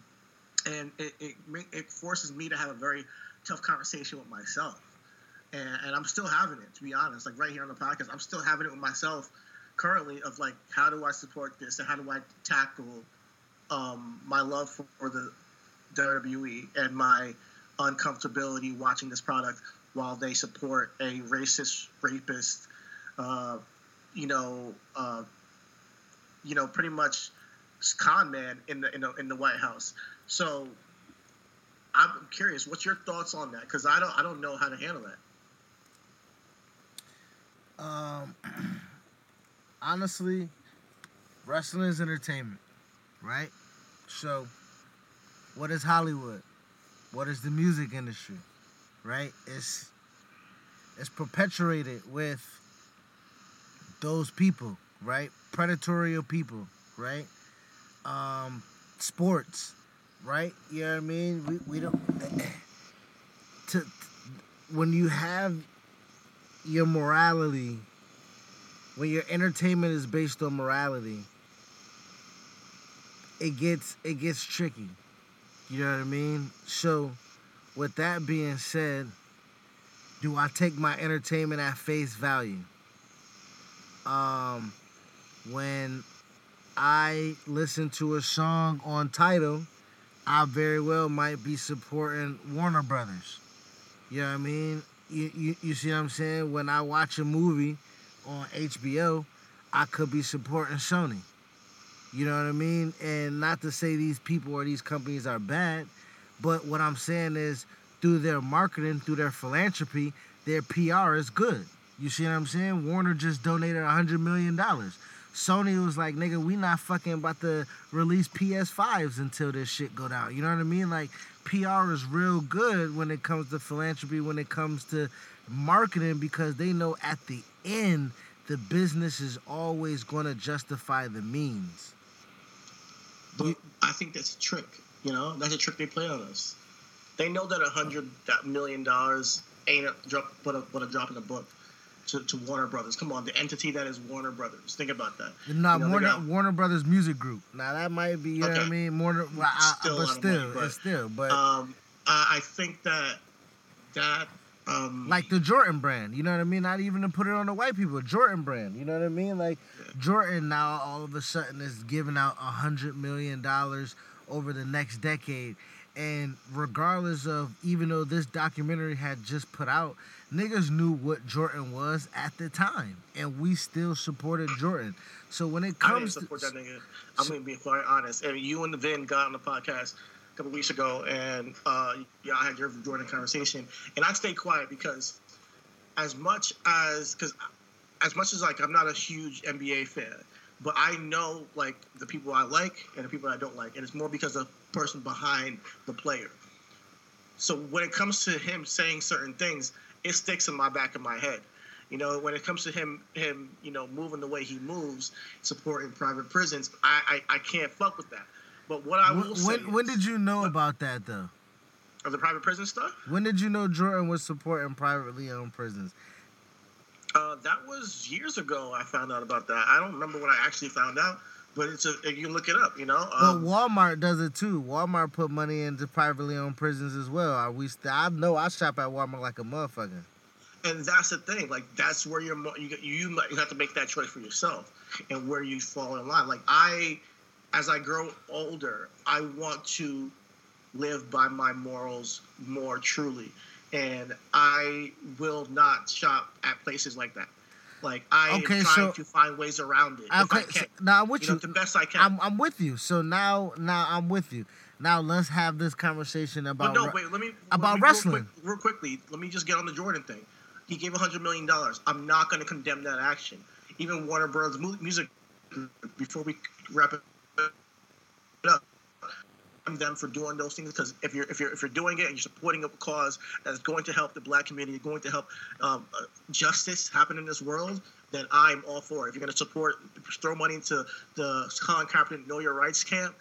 [0.65, 1.35] and it it,
[1.71, 3.03] it forces me to have a very
[3.47, 4.81] tough conversation with myself.
[5.53, 7.25] And, and I'm still having it, to be honest.
[7.25, 9.29] Like right here on the podcast, I'm still having it with myself
[9.77, 13.03] currently of like, how do I support this and how do I tackle
[13.69, 15.31] um, my love for the
[15.93, 17.33] WWE and my
[17.79, 19.61] uncomfortability watching this product
[19.95, 22.67] while they support a racist, rapist,
[23.17, 23.57] uh,
[24.13, 25.23] you know, uh,
[26.43, 27.31] you know, pretty much
[27.97, 29.93] con man in the in the, in the White House.
[30.27, 30.67] So
[31.95, 33.61] I'm curious, what's your thoughts on that?
[33.61, 35.03] Because I don't I don't know how to handle
[37.77, 37.83] that.
[37.83, 38.35] Um,
[39.81, 40.49] honestly,
[41.45, 42.59] wrestling is entertainment,
[43.23, 43.49] right?
[44.07, 44.47] So,
[45.55, 46.43] what is Hollywood?
[47.11, 48.35] What is the music industry,
[49.05, 49.31] right?
[49.47, 49.89] It's
[50.99, 52.43] it's perpetuated with
[54.01, 55.29] those people, right?
[55.51, 57.25] Predatory people, right?
[58.05, 58.63] Um,
[58.99, 59.73] sports,
[60.23, 60.53] right?
[60.71, 61.45] You know what I mean?
[61.45, 61.99] We we don't
[63.67, 63.85] to
[64.73, 65.55] when you have
[66.65, 67.77] your morality,
[68.95, 71.19] when your entertainment is based on morality,
[73.39, 74.89] it gets it gets tricky.
[75.69, 76.51] You know what I mean?
[76.67, 77.11] So,
[77.75, 79.07] with that being said,
[80.21, 82.59] do I take my entertainment at face value?
[84.05, 84.73] Um,
[85.51, 86.03] when
[86.77, 89.63] I listen to a song on Tidal,
[90.27, 93.39] I very well might be supporting Warner Brothers.
[94.09, 94.83] You know what I mean?
[95.09, 96.51] You, you, you see what I'm saying?
[96.51, 97.77] When I watch a movie
[98.27, 99.25] on HBO,
[99.71, 101.19] I could be supporting Sony.
[102.13, 102.93] You know what I mean?
[103.03, 105.87] And not to say these people or these companies are bad,
[106.41, 107.65] but what I'm saying is
[108.01, 110.13] through their marketing, through their philanthropy,
[110.45, 111.65] their PR is good.
[111.99, 112.87] You see what I'm saying?
[112.91, 114.97] Warner just donated a hundred million dollars.
[115.33, 120.07] Sony was like, nigga, we not fucking about to release PS5s until this shit go
[120.07, 120.35] down.
[120.35, 120.89] You know what I mean?
[120.89, 121.09] Like
[121.43, 125.09] PR is real good when it comes to philanthropy, when it comes to
[125.49, 128.11] marketing, because they know at the end
[128.47, 131.93] the business is always going to justify the means.
[133.37, 134.65] But I think that's a trick.
[135.05, 136.55] You know, that's a trick they play on us.
[137.17, 138.09] They know that a hundred
[138.43, 141.45] million dollars ain't a drop, but a, but a drop in the book
[142.07, 142.95] to, to Warner Brothers.
[142.95, 144.75] Come on, the entity that is Warner Brothers.
[144.75, 145.31] Think about that.
[145.47, 147.41] Not You know, Warner got- Warner Brothers Music Group.
[147.53, 148.97] Now that might be, you know what I mean?
[148.99, 151.75] Warner, well, I, Still a but lot of still, money, but- still, but Um,
[152.07, 153.17] I, I think that
[153.93, 154.27] that
[154.67, 156.63] um, like the Jordan brand, you know what I mean?
[156.63, 159.09] Not even to put it on the white people, Jordan brand, you know what I
[159.09, 159.37] mean?
[159.37, 159.59] Like
[159.99, 163.95] Jordan now all of a sudden is giving out a hundred million dollars
[164.29, 165.55] over the next decade.
[165.95, 169.95] And regardless of even though this documentary had just put out,
[170.33, 172.97] niggas knew what Jordan was at the time.
[173.15, 174.93] And we still supported Jordan.
[175.29, 176.79] So when it I didn't comes support to that nigga.
[177.17, 178.23] I'm gonna be quite honest.
[178.23, 179.95] And you and the Vin got on the podcast
[180.33, 183.65] a couple weeks ago, and uh, y'all had your Jordan conversation,
[183.95, 185.19] and I stayed quiet because
[185.97, 187.33] as much as because
[188.01, 190.13] as much as like I'm not a huge NBA fan,
[190.61, 193.83] but I know like the people I like and the people I don't like, and
[193.83, 196.31] it's more because of the person behind the player.
[197.37, 201.01] So when it comes to him saying certain things, it sticks in my back of
[201.01, 201.41] my head.
[201.89, 205.11] You know, when it comes to him, him, you know, moving the way he moves,
[205.43, 208.25] supporting private prisons, I, I, I can't fuck with that.
[208.67, 211.29] But what I will when, say when, when did you know about that though?
[212.05, 215.93] of the private prison stuff, When did you know Jordan was supporting privately owned prisons?
[217.15, 218.73] Uh, that was years ago.
[218.75, 219.65] I found out about that.
[219.67, 221.17] I don't remember when I actually found out,
[221.55, 222.77] but it's a you can look it up.
[222.77, 224.61] You know, But um, Walmart does it too.
[224.61, 227.31] Walmart put money into privately owned prisons as well.
[227.31, 227.67] Are we?
[227.67, 230.03] St- I know I shop at Walmart like a motherfucker.
[230.65, 231.49] and that's the thing.
[231.49, 234.71] Like that's where you're you you might- you have to make that choice for yourself
[235.09, 236.27] and where you fall in line.
[236.27, 236.99] Like I,
[237.53, 240.11] as I grow older, I want to
[240.73, 243.31] live by my morals more truly,
[243.75, 247.27] and I will not shop at places like that.
[247.81, 250.05] Like I Okay, am trying so- to find ways around it.
[250.05, 251.33] if I Okay, so, now I'm with You you.
[251.33, 252.01] know, the best I can.
[252.01, 252.77] I'm, I'm with you.
[252.77, 254.45] So now, now I'm with you.
[254.79, 256.73] Now let's have this conversation about.
[256.73, 257.11] But no, wait.
[257.11, 258.13] Let me about let me, wrestling.
[258.13, 260.25] Real, quick, real quickly, let me just get on the Jordan thing.
[260.67, 261.79] He gave hundred million dollars.
[261.87, 263.43] I'm not going to condemn that action.
[263.77, 264.57] Even Warner Bros.
[264.57, 265.07] Mu- Music.
[265.97, 266.35] Before we
[266.73, 267.01] wrap it
[268.49, 268.63] up,
[269.73, 272.11] them for doing those things because if you're if you're if you're doing it and
[272.11, 275.27] you're supporting a cause that's going to help the black community, going to help
[275.61, 279.09] um, uh, justice happen in this world, then I'm all for it.
[279.09, 279.75] If you're going to support,
[280.21, 280.85] throw money into
[281.15, 283.15] the Colin Kaepernick Know Your Rights camp,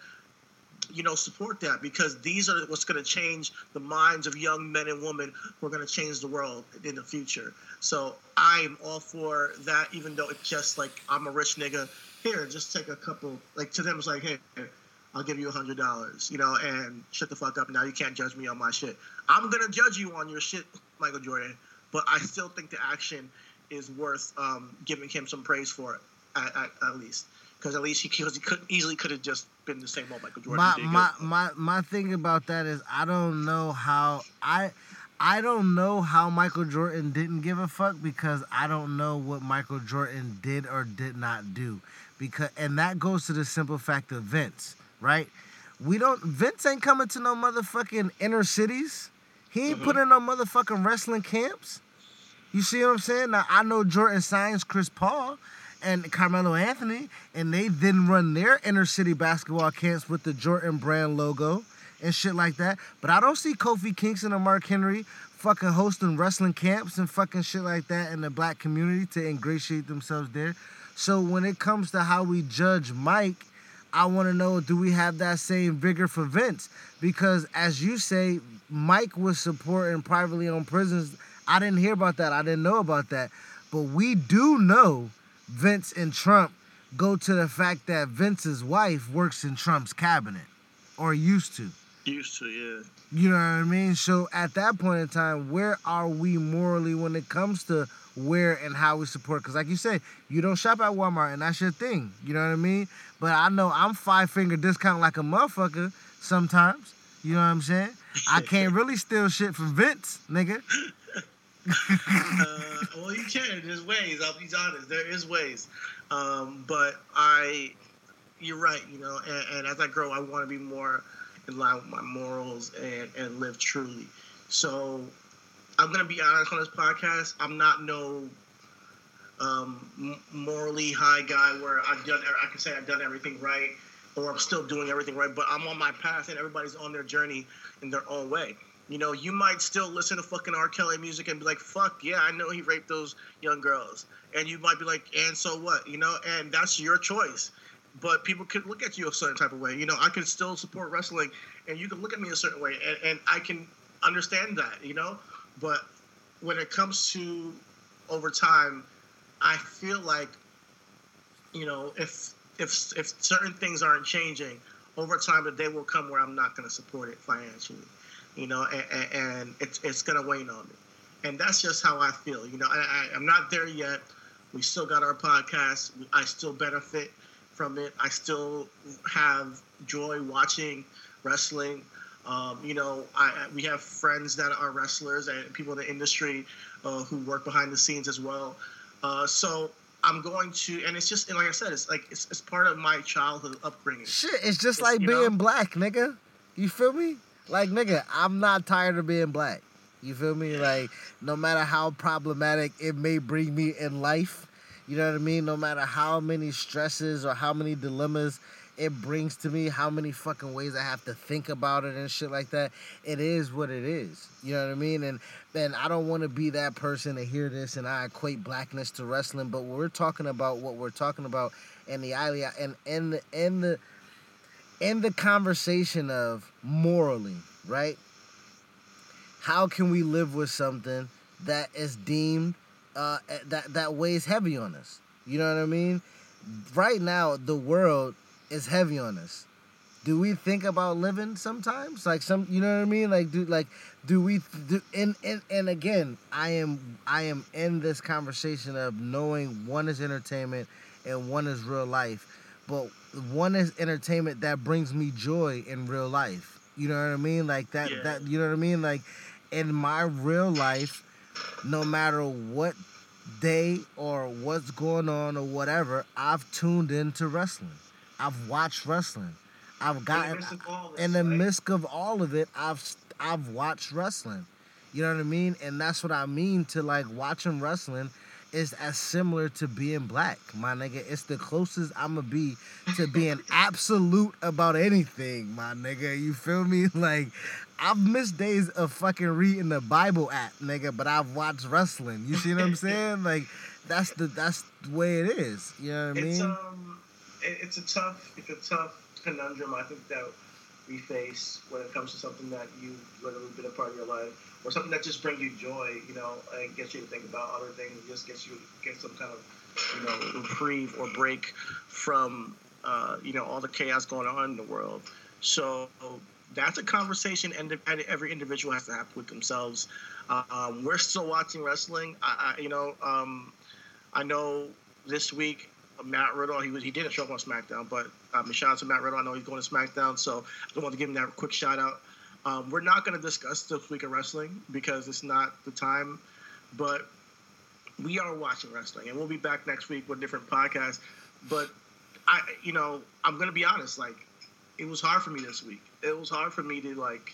[0.93, 4.71] you know, support that because these are what's going to change the minds of young
[4.71, 7.53] men and women who are going to change the world in the future.
[7.79, 11.89] So I'm all for that, even though it's just like I'm a rich nigga.
[12.23, 13.39] Here, just take a couple.
[13.55, 14.37] Like to them, it's like, hey,
[15.15, 17.69] I'll give you a hundred dollars, you know, and shut the fuck up.
[17.69, 18.97] Now you can't judge me on my shit.
[19.29, 20.65] I'm gonna judge you on your shit,
[20.99, 21.57] Michael Jordan,
[21.91, 23.29] but I still think the action
[23.69, 26.01] is worth um, giving him some praise for it,
[26.35, 27.25] at, at, at least.
[27.57, 30.41] Because at least he, he could easily could have just been the same old Michael
[30.41, 30.57] Jordan.
[30.57, 34.71] my my, my my thing about that is I don't know how I
[35.19, 39.41] I don't know how Michael Jordan didn't give a fuck because I don't know what
[39.41, 41.79] Michael Jordan did or did not do
[42.19, 45.27] because and that goes to the simple fact of Vince, right?
[45.83, 49.09] We don't Vince ain't coming to no motherfucking inner cities.
[49.51, 49.85] He ain't mm-hmm.
[49.85, 51.81] put in no motherfucking wrestling camps.
[52.53, 53.31] You see what I'm saying?
[53.31, 55.37] Now I know Jordan signs Chris Paul
[55.83, 60.77] and Carmelo Anthony, and they then run their inner city basketball camps with the Jordan
[60.77, 61.63] brand logo
[62.01, 62.77] and shit like that.
[63.01, 65.03] But I don't see Kofi Kingston or Mark Henry
[65.37, 69.87] fucking hosting wrestling camps and fucking shit like that in the black community to ingratiate
[69.87, 70.55] themselves there.
[70.95, 73.45] So when it comes to how we judge Mike,
[73.95, 76.69] I want to know do we have that same vigor for Vince?
[76.99, 81.15] Because as you say, Mike was supporting privately owned prisons.
[81.47, 82.33] I didn't hear about that.
[82.33, 83.31] I didn't know about that.
[83.71, 85.09] But we do know
[85.47, 86.51] Vince and Trump
[86.97, 90.45] go to the fact that Vince's wife works in Trump's cabinet
[90.97, 91.69] or used to.
[92.05, 92.81] Used to, yeah.
[93.11, 93.95] You know what I mean?
[93.95, 98.55] So at that point in time, where are we morally when it comes to where
[98.55, 99.41] and how we support?
[99.41, 102.11] Because like you say, you don't shop at Walmart and that's your thing.
[102.25, 102.87] You know what I mean?
[103.19, 106.93] But I know I'm five finger discount like a motherfucker sometimes.
[107.23, 107.89] You know what I'm saying?
[108.31, 110.61] I can't really steal shit from Vince, nigga.
[111.67, 113.61] uh, well, you can.
[113.65, 114.21] There's ways.
[114.23, 114.89] I'll be honest.
[114.89, 115.67] There is ways.
[116.11, 117.71] Um, but I,
[118.39, 118.81] you're right.
[118.91, 121.03] You know, and, and as I grow, I want to be more
[121.47, 124.05] in line with my morals and, and live truly.
[124.49, 125.01] So
[125.79, 127.33] I'm gonna be honest on this podcast.
[127.39, 128.29] I'm not no
[129.39, 132.21] um, morally high guy where I've done.
[132.41, 133.69] I can say I've done everything right,
[134.15, 135.33] or I'm still doing everything right.
[135.33, 137.45] But I'm on my path, and everybody's on their journey
[137.81, 138.55] in their own way.
[138.87, 140.69] You know, you might still listen to fucking R.
[140.69, 144.05] Kelly music and be like, "Fuck yeah, I know he raped those young girls,"
[144.35, 147.51] and you might be like, "And so what?" You know, and that's your choice.
[148.01, 149.75] But people could look at you a certain type of way.
[149.75, 151.31] You know, I can still support wrestling,
[151.67, 153.67] and you can look at me a certain way, and, and I can
[154.03, 154.83] understand that.
[154.83, 155.17] You know,
[155.59, 155.79] but
[156.41, 157.53] when it comes to
[158.09, 158.83] over time,
[159.41, 160.29] I feel like,
[161.53, 164.59] you know, if if if certain things aren't changing
[164.97, 167.79] over time, the day will come where I'm not going to support it financially,
[168.35, 170.75] you know, and, and it's it's going to wane on me,
[171.29, 172.67] and that's just how I feel, you know.
[172.69, 173.99] I, I, I'm not there yet.
[174.53, 175.91] We still got our podcast.
[176.13, 177.11] I still benefit
[177.53, 177.93] from it.
[177.99, 178.67] I still
[179.13, 180.85] have joy watching
[181.23, 181.81] wrestling.
[182.25, 186.45] Um, you know, I, we have friends that are wrestlers and people in the industry
[186.83, 188.55] uh, who work behind the scenes as well.
[189.05, 189.69] Uh, so
[190.03, 192.65] I'm going to, and it's just, and like I said, it's like it's, it's part
[192.65, 194.07] of my childhood upbringing.
[194.07, 195.29] Shit, it's just it's, like being know?
[195.29, 196.17] black, nigga.
[196.55, 197.17] You feel me?
[197.47, 199.61] Like, nigga, I'm not tired of being black.
[200.01, 200.57] You feel me?
[200.57, 200.89] Like,
[201.21, 204.47] no matter how problematic it may bring me in life,
[204.87, 205.45] you know what I mean?
[205.45, 208.39] No matter how many stresses or how many dilemmas
[208.77, 212.09] it brings to me, how many fucking ways I have to think about it and
[212.11, 212.71] shit like that.
[213.03, 214.27] It is what it is.
[214.43, 215.03] You know what I mean?
[215.03, 215.19] And
[215.53, 218.91] and I don't want to be that person to hear this and I equate blackness
[218.91, 221.53] to wrestling, but we're talking about what we're talking about
[221.87, 223.79] in the and in the in the
[224.81, 227.97] in the conversation of morally, right?
[229.41, 231.07] How can we live with something
[231.45, 232.55] that is deemed
[232.95, 234.99] uh, that that weighs heavy on us?
[235.25, 236.01] You know what I mean?
[236.73, 238.15] Right now, the world
[238.49, 239.45] is heavy on us.
[240.03, 242.05] Do we think about living sometimes?
[242.05, 243.09] Like some, you know what I mean?
[243.09, 243.67] Like do like
[244.05, 248.99] do we do and and and again, I am I am in this conversation of
[248.99, 250.67] knowing one is entertainment
[251.05, 252.27] and one is real life.
[252.67, 252.89] But
[253.31, 256.59] one is entertainment that brings me joy in real life.
[256.77, 257.47] You know what I mean?
[257.47, 258.03] Like that yeah.
[258.03, 258.83] that you know what I mean?
[258.83, 259.01] Like
[259.51, 261.03] in my real life,
[261.63, 262.75] no matter what
[263.41, 267.71] day or what's going on or whatever, I've tuned into wrestling.
[268.19, 269.35] I've watched wrestling.
[269.81, 270.43] I've gotten
[270.97, 272.47] in the midst of all of it.
[272.55, 272.81] I've
[273.19, 274.45] I've watched wrestling.
[274.93, 275.55] You know what I mean?
[275.61, 278.09] And that's what I mean to like watching wrestling
[278.53, 281.03] is as similar to being black, my nigga.
[281.09, 282.55] It's the closest I'ma be
[282.95, 286.17] to being absolute about anything, my nigga.
[286.17, 286.87] You feel me?
[286.95, 287.27] Like
[287.77, 292.23] I've missed days of fucking reading the Bible app, nigga, but I've watched wrestling.
[292.25, 293.23] You see what I'm saying?
[293.23, 293.43] Like
[293.87, 295.73] that's the that's the way it is.
[295.81, 296.41] You know what I mean?
[296.41, 296.84] Um,
[297.45, 300.25] it's a tough it's a tough conundrum I think that
[300.87, 304.05] we face when it comes to something that you've literally been a part of your
[304.05, 307.23] life or something that just brings you joy, you know, and gets you to think
[307.23, 309.39] about other things, just gets you get some kind of
[309.99, 311.53] you know reprieve or break
[311.87, 315.01] from uh, you know all the chaos going on in the world.
[315.41, 315.89] So
[316.53, 319.87] that's a conversation and every individual has to have with themselves.
[320.29, 322.15] Um, we're still watching wrestling.
[322.21, 323.51] I, I you know, um,
[324.13, 324.67] I know
[325.05, 325.69] this week
[326.03, 326.59] Matt Riddle.
[326.61, 329.19] He was he didn't show up on SmackDown, but um, shout out to Matt Riddle.
[329.19, 331.53] I know he's going to SmackDown, so I just want to give him that quick
[331.53, 332.01] shout out.
[332.45, 336.19] Um, we're not going to discuss this week of wrestling because it's not the time,
[336.77, 337.07] but
[338.03, 340.99] we are watching wrestling, and we'll be back next week with different podcasts.
[341.49, 341.69] But
[342.27, 343.97] I, you know, I'm going to be honest.
[343.97, 344.15] Like,
[344.77, 345.81] it was hard for me this week.
[346.03, 347.33] It was hard for me to like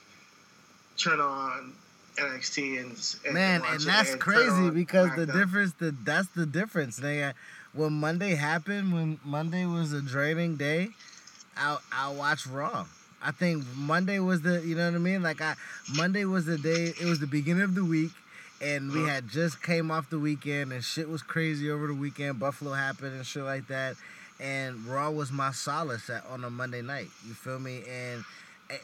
[0.97, 1.73] turn on
[2.17, 6.99] NXT and, and man, and that's and crazy because the difference, the that's the difference,
[6.99, 7.33] nigga
[7.73, 10.89] when Monday happened, when Monday was a draining day,
[11.57, 12.85] I I watched Raw.
[13.23, 15.23] I think Monday was the you know what I mean.
[15.23, 15.55] Like I
[15.95, 16.93] Monday was the day.
[16.99, 18.11] It was the beginning of the week,
[18.61, 19.11] and we uh-huh.
[19.11, 22.39] had just came off the weekend, and shit was crazy over the weekend.
[22.39, 23.95] Buffalo happened and shit like that,
[24.39, 27.09] and Raw was my solace at, on a Monday night.
[27.27, 27.83] You feel me?
[27.89, 28.23] And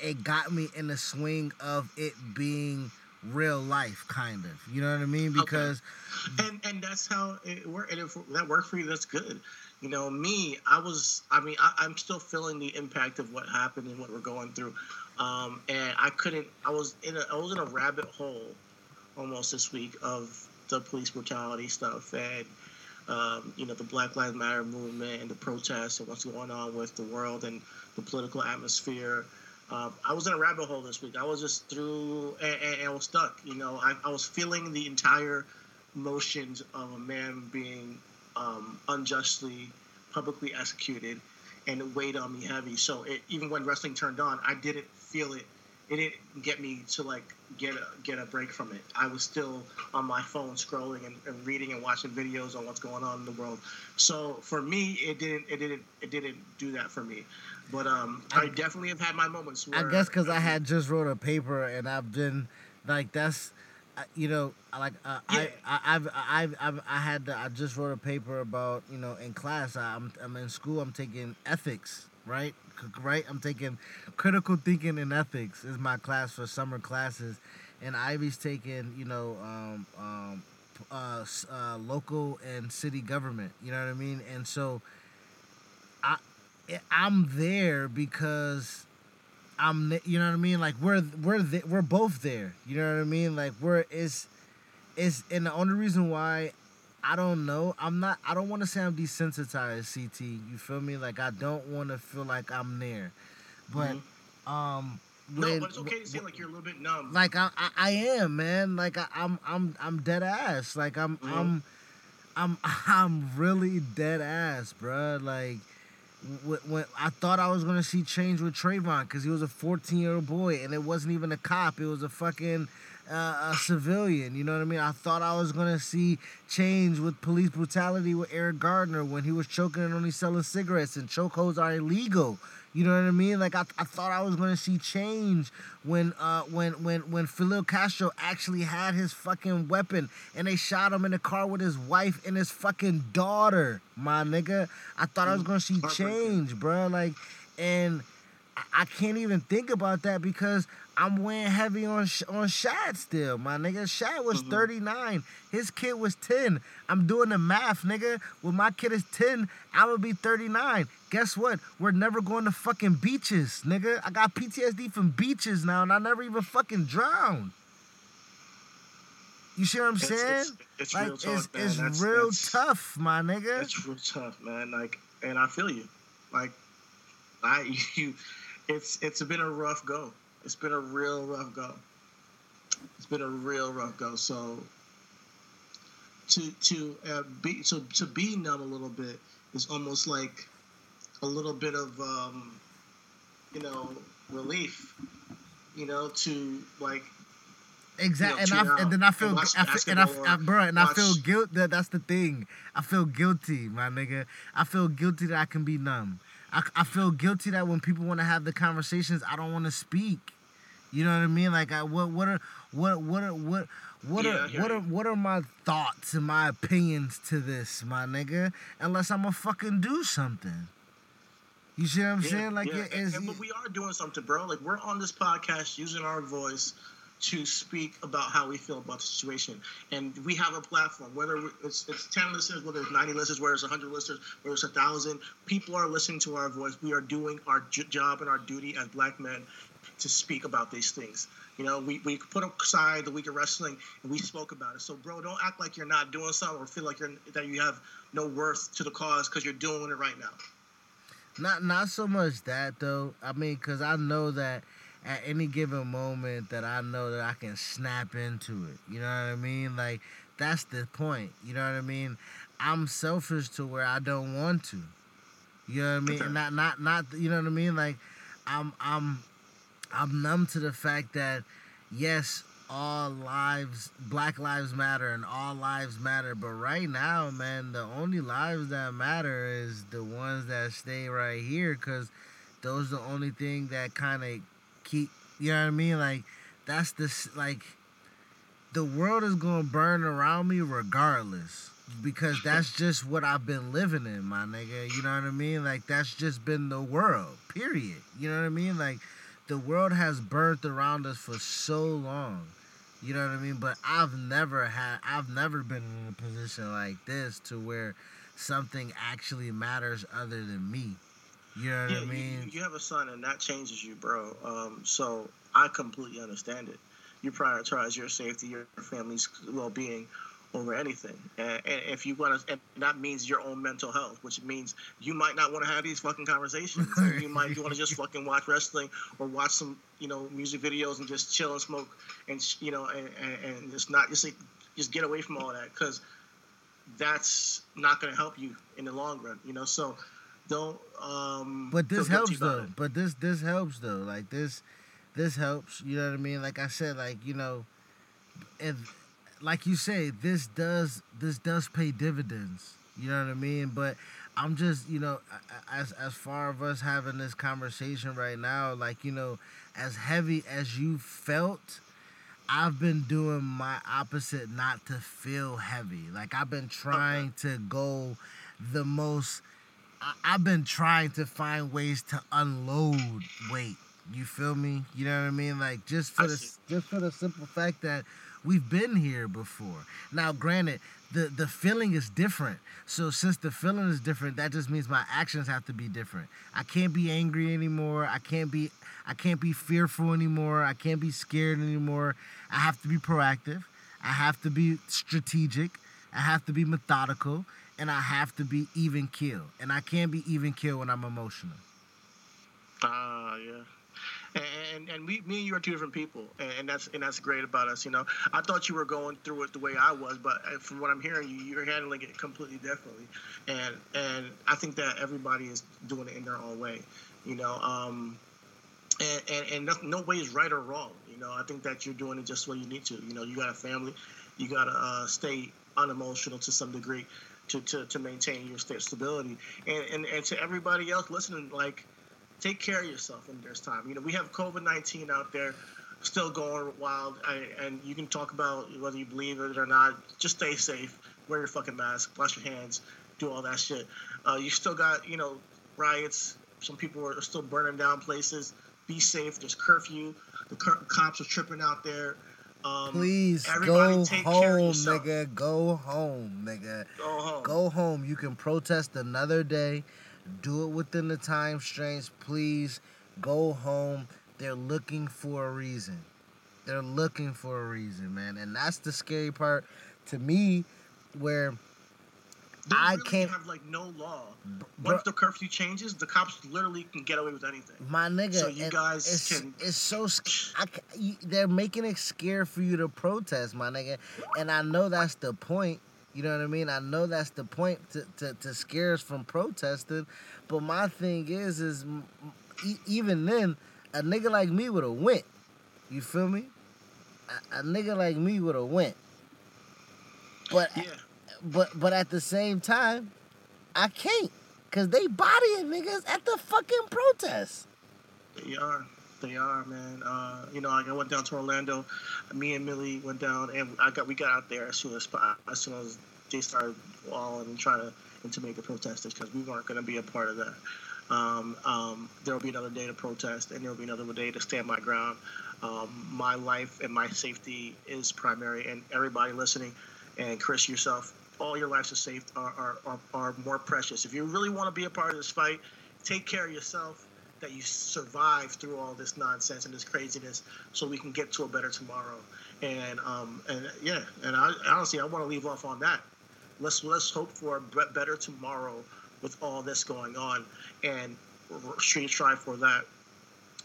[0.02, 2.92] it got me in the swing of it being
[3.24, 4.60] real life, kind of.
[4.72, 5.34] You know what I mean?
[5.34, 5.82] Because
[6.40, 6.50] okay.
[6.50, 7.92] and and that's how it worked.
[7.92, 9.40] And if that worked for you, that's good.
[9.82, 11.24] You know, me, I was.
[11.30, 14.54] I mean, I, am still feeling the impact of what happened and what we're going
[14.54, 14.74] through.
[15.20, 16.48] Um, and I couldn't.
[16.66, 17.22] I was in a.
[17.32, 18.46] I was in a rabbit hole
[19.18, 22.46] almost this week of the police brutality stuff and.
[23.10, 26.76] Um, you know the Black Lives Matter movement and the protests and what's going on
[26.76, 27.62] with the world and
[27.96, 29.24] the political atmosphere
[29.70, 31.18] Uh, I was in a rabbit hole this week.
[31.18, 33.40] I was just through and, and, was stuck.
[33.44, 35.46] You know, I, I was feeling the entire
[35.94, 37.98] motions of a man being
[38.36, 39.70] um, unjustly
[40.14, 41.20] publicly executed,
[41.68, 42.78] and it weighed on me heavy.
[42.78, 45.46] So it, even when wrestling turned on, I didn't feel it.
[45.90, 48.82] It didn't get me to like get a get a break from it.
[48.96, 49.64] I was still
[49.94, 53.26] on my phone scrolling and, and reading and watching videos on what's going on in
[53.26, 53.60] the world.
[53.96, 57.24] So for me, it didn't it didn't it didn't do that for me.
[57.72, 59.68] But um, I, I definitely have had my moments.
[59.68, 62.48] Where, I guess because I had just wrote a paper and I've been
[62.86, 63.52] like that's
[64.16, 65.48] you know, like uh, yeah.
[65.66, 68.98] I, I, I've, I've, I've, I had, to, I just wrote a paper about, you
[68.98, 69.76] know, in class.
[69.76, 70.80] I'm, I'm in school.
[70.80, 72.54] I'm taking ethics, right?
[73.02, 73.26] Right.
[73.30, 73.78] I'm taking
[74.18, 77.38] critical thinking and ethics is my class for summer classes,
[77.82, 80.44] and Ivy's taking, you know, um, um,
[80.92, 83.52] uh, uh, local and city government.
[83.64, 84.22] You know what I mean?
[84.34, 84.82] And so,
[86.04, 86.18] I,
[86.92, 88.86] I'm there because
[89.60, 92.96] I'm you know what I mean like we're we're th- we're both there you know
[92.96, 94.28] what I mean like we're it's
[94.96, 96.52] it's and the only reason why
[97.08, 100.82] I don't know I'm not I don't want to say I'm desensitized CT you feel
[100.82, 103.12] me like I don't want to feel like I'm there
[103.74, 104.52] but mm-hmm.
[104.52, 105.00] um
[105.36, 107.12] when, no, but it's okay to say like you're a little bit numb.
[107.12, 108.76] Like I, I, I am, man.
[108.78, 110.76] Like I, am I'm, I'm dead ass.
[110.76, 111.34] Like I'm, mm-hmm.
[111.34, 111.64] I'm,
[112.38, 112.58] I'm,
[112.88, 115.20] I'm really dead ass, bro.
[115.22, 115.58] Like
[116.46, 120.00] when I thought I was gonna see change with Trayvon because he was a 14
[120.00, 122.68] year old boy and it wasn't even a cop; it was a fucking
[123.10, 124.36] uh, a civilian.
[124.36, 124.80] You know what I mean?
[124.80, 126.20] I thought I was gonna see
[126.50, 130.96] change with police brutality with Eric Garner when he was choking and only selling cigarettes
[130.96, 132.38] and chokeholds are illegal.
[132.74, 133.40] You know what I mean?
[133.40, 135.52] Like I, I thought I was gonna see change
[135.84, 140.94] when uh when when when Philando Castile actually had his fucking weapon and they shot
[140.94, 144.70] him in the car with his wife and his fucking daughter, my nigga.
[144.98, 146.88] I thought I was gonna see change, bro.
[146.88, 147.14] Like,
[147.58, 148.04] and
[148.74, 153.38] I can't even think about that because I'm weighing heavy on on Shad still.
[153.38, 154.52] My nigga, Shad was mm-hmm.
[154.52, 155.24] 39.
[155.52, 156.60] His kid was 10.
[156.90, 158.20] I'm doing the math, nigga.
[158.42, 160.88] When my kid is 10, I'm gonna be 39.
[161.10, 161.60] Guess what?
[161.80, 164.02] We're never going to fucking beaches, nigga.
[164.04, 167.52] I got PTSD from beaches now, and I never even fucking drowned.
[169.58, 170.20] You see what I'm saying?
[170.22, 173.62] It's, it's, like, real tough, it's, it's that's, real that's, tough, my nigga.
[173.62, 174.72] It's real tough, man.
[174.72, 175.88] Like, and I feel you.
[176.32, 176.52] Like,
[177.44, 178.14] I you,
[178.68, 180.12] it's it's been a rough go.
[180.44, 181.74] It's been a real rough go.
[182.98, 184.16] It's been a real rough go.
[184.16, 184.60] So
[186.30, 189.20] to to uh, be to to be numb a little bit
[189.54, 190.48] is almost like
[191.22, 192.60] a little bit of um,
[193.54, 193.90] you know
[194.30, 194.94] relief.
[195.76, 197.04] You know to like
[198.00, 200.62] Exactly, you know, and, I, and then I feel, and I and I, I, bro,
[200.62, 200.92] and watch.
[200.92, 201.54] I feel guilt.
[201.54, 202.46] That that's the thing.
[202.76, 204.26] I feel guilty, my nigga.
[204.54, 206.20] I feel guilty that I can be numb.
[206.52, 209.66] I, I feel guilty that when people want to have the conversations, I don't want
[209.66, 210.20] to speak.
[210.92, 211.52] You know what I mean?
[211.52, 212.40] Like, I, what what are
[212.72, 213.68] what what are what
[214.08, 218.06] what yeah, are what are what are my thoughts and my opinions to this, my
[218.06, 218.54] nigga?
[218.80, 220.68] Unless I'm gonna fucking do something.
[221.78, 222.52] You see what I'm yeah, saying?
[222.54, 222.86] Like, yeah.
[222.86, 223.16] it is.
[223.16, 224.48] And, but we are doing something, bro.
[224.48, 226.74] Like, we're on this podcast using our voice
[227.20, 229.60] to speak about how we feel about the situation.
[229.92, 233.54] And we have a platform, whether it's, it's 10 listeners, whether it's 90 listeners, whether
[233.54, 236.78] it's 100 listeners, whether it's 1,000, people are listening to our voice.
[236.82, 239.44] We are doing our job and our duty as black men
[240.00, 241.28] to speak about these things.
[241.58, 244.82] You know, we, we put aside the week of wrestling and we spoke about it.
[244.82, 247.62] So, bro, don't act like you're not doing something or feel like you're that you
[247.62, 247.80] have
[248.14, 250.30] no worth to the cause because you're doing it right now.
[251.40, 253.16] Not not so much that though.
[253.24, 254.64] I mean, because I know that
[255.06, 258.78] at any given moment that I know that I can snap into it.
[258.92, 259.76] You know what I mean?
[259.76, 260.02] Like
[260.38, 261.32] that's the point.
[261.46, 262.18] You know what I mean?
[262.60, 264.78] I'm selfish to where I don't want to.
[265.68, 266.22] You know what I mean?
[266.22, 267.76] And not not not you know what I mean?
[267.76, 267.98] Like
[268.46, 269.20] I'm I'm
[269.94, 271.44] I'm numb to the fact that
[271.92, 277.84] yes, all lives black lives matter and all lives matter, but right now, man, the
[277.84, 282.10] only lives that matter is the ones that stay right here cuz
[282.62, 284.42] those are the only thing that kind of
[284.88, 285.10] keep
[285.40, 286.00] you know what I mean?
[286.00, 286.24] Like
[286.66, 287.62] that's this like
[288.74, 291.72] the world is gonna burn around me regardless.
[292.04, 294.94] Because that's just what I've been living in, my nigga.
[294.94, 295.64] You know what I mean?
[295.64, 297.38] Like that's just been the world.
[297.54, 298.02] Period.
[298.20, 298.78] You know what I mean?
[298.78, 298.98] Like
[299.48, 302.48] the world has burnt around us for so long.
[303.02, 303.56] You know what I mean?
[303.56, 307.96] But I've never had I've never been in a position like this to where
[308.36, 310.96] something actually matters other than me.
[311.60, 312.44] You know what yeah, I mean?
[312.46, 314.36] You, you, have a son, and that changes you, bro.
[314.44, 316.80] Um, so I completely understand it.
[317.22, 320.08] You prioritize your safety, your family's well-being,
[320.54, 321.18] over anything.
[321.38, 324.76] And, and if you want to, and that means your own mental health, which means
[325.00, 326.88] you might not want to have these fucking conversations.
[327.20, 328.90] you might want to just fucking watch wrestling
[329.20, 331.88] or watch some, you know, music videos and just chill and smoke
[332.28, 334.36] and you know, and, and, and just not just like,
[334.76, 336.02] just get away from all that because
[336.98, 339.40] that's not going to help you in the long run.
[339.46, 339.98] You know, so
[340.48, 340.80] don't.
[341.02, 342.68] um But this helps though.
[342.76, 343.98] But this this helps though.
[343.98, 344.62] Like this
[345.16, 345.82] this helps.
[345.86, 346.42] You know what I mean?
[346.42, 347.66] Like I said, like you know,
[348.60, 348.78] and
[349.42, 352.76] like you say, this does this does pay dividends.
[353.00, 353.72] You know what I mean?
[353.74, 353.96] But
[354.36, 355.20] I'm just you know,
[355.72, 359.40] as as far of us having this conversation right now, like you know,
[359.76, 361.80] as heavy as you felt.
[362.50, 366.06] I've been doing my opposite not to feel heavy.
[366.14, 368.16] Like I've been trying to go
[368.72, 369.42] the most
[370.02, 373.76] I, I've been trying to find ways to unload weight.
[374.14, 374.84] You feel me?
[374.96, 375.60] You know what I mean?
[375.60, 376.58] Like just for I the see.
[376.70, 378.06] just for the simple fact that
[378.46, 379.86] we've been here before.
[380.14, 380.80] Now, granted,
[381.12, 382.60] the the feeling is different.
[382.86, 386.28] So since the feeling is different, that just means my actions have to be different.
[386.56, 388.06] I can't be angry anymore.
[388.10, 388.72] I can't be
[389.06, 390.64] I can't be fearful anymore.
[390.64, 392.16] I can't be scared anymore.
[392.50, 393.64] I have to be proactive.
[394.02, 395.72] I have to be strategic.
[396.14, 397.46] I have to be methodical
[397.80, 399.42] and I have to be even kill.
[399.60, 401.56] And I can't be even kill when I'm emotional.
[402.84, 403.64] Ah, yeah.
[404.76, 406.24] And, and we, me and you are two different people,
[406.60, 407.86] and, that's and that's great about us.
[407.86, 410.60] You know, I thought you were going through it the way I was, but uh,
[410.60, 413.08] from what I'm hearing, you you're handling it completely differently,
[413.48, 416.82] and and I think that everybody is doing it in their own way.
[417.26, 418.20] You know, um,
[419.00, 420.92] and and, and no, no way is right or wrong.
[421.12, 422.96] You know, I think that you're doing it just the way you need to.
[422.96, 423.96] You know, you got a family,
[424.38, 427.08] you got to uh, stay unemotional to some degree
[427.50, 429.38] to, to, to maintain your stability.
[429.68, 431.84] And, and and to everybody else listening, like
[432.40, 433.88] take care of yourself when there's time.
[433.88, 435.54] You know, we have COVID 19 out there
[436.02, 437.16] still going wild,
[437.60, 439.96] and you can talk about whether you believe it or not.
[440.20, 440.98] Just stay safe,
[441.28, 442.82] wear your fucking mask, wash your hands,
[443.20, 443.88] do all that shit.
[444.26, 445.38] Uh, you still got, you know,
[445.76, 446.38] riots.
[446.60, 448.54] Some people are still burning down places.
[448.88, 449.40] Be safe.
[449.40, 450.14] There's curfew.
[450.50, 452.16] The cur- cops are tripping out there.
[452.68, 455.34] Um, Please go take care of home, nigga.
[455.34, 456.86] Go home, nigga.
[456.98, 457.44] Go home.
[457.44, 458.06] Go home.
[458.06, 459.84] You can protest another day.
[460.42, 462.12] Do it within the time strains.
[462.20, 462.82] Please
[463.22, 464.08] go home.
[464.38, 466.00] They're looking for a reason.
[466.66, 468.38] They're looking for a reason, man.
[468.38, 469.66] And that's the scary part
[470.08, 470.66] to me
[471.18, 471.56] where
[472.70, 474.24] They I really can't- have like no law.
[474.46, 477.76] bro- Once the curfew changes, the cops literally can get away with anything.
[477.90, 480.66] My nigga, So you guys it's, can- It's so sc- I,
[481.24, 483.98] they're making it scare for you to protest, my nigga,
[484.38, 485.80] and I know that's the point.
[486.14, 486.68] You know what I mean?
[486.68, 490.08] I know that's the point to, to, to scare us from protesting,
[490.48, 491.86] but my thing is, is
[492.66, 493.56] e- even then,
[493.94, 495.24] a nigga like me would have went.
[495.92, 496.46] You feel me?
[497.54, 498.96] A, a nigga like me would have went.
[500.52, 500.84] But Yeah.
[501.44, 503.12] But but at the same time,
[503.76, 504.32] I can't,
[504.72, 507.68] cause they bodying niggas at the fucking protest.
[508.44, 508.86] They are.
[509.22, 510.04] They are, man.
[510.06, 511.86] Uh, you know, like I went down to Orlando.
[512.34, 515.08] Me and Millie went down, and I got we got out there as soon as
[515.50, 515.98] as soon as
[516.32, 516.76] they started
[517.10, 517.94] walling and trying to
[518.24, 520.54] intimidate the protesters because we weren't going to be a part of that.
[521.10, 524.32] Um, um, there will be another day to protest, and there will be another day
[524.32, 525.18] to stand my ground.
[525.64, 529.74] Um, my life and my safety is primary, and everybody listening,
[530.18, 534.06] and Chris yourself, all your lives are safe are, are, are, are more precious.
[534.06, 535.60] If you really want to be a part of this fight,
[536.04, 537.06] take care of yourself
[537.40, 540.42] that you survive through all this nonsense and this craziness
[540.74, 542.18] so we can get to a better tomorrow
[542.64, 546.02] and um and yeah and I honestly I want to leave off on that
[546.60, 548.84] let's let's hope for a better tomorrow
[549.22, 550.46] with all this going on
[550.84, 551.16] and
[551.78, 552.86] street try for that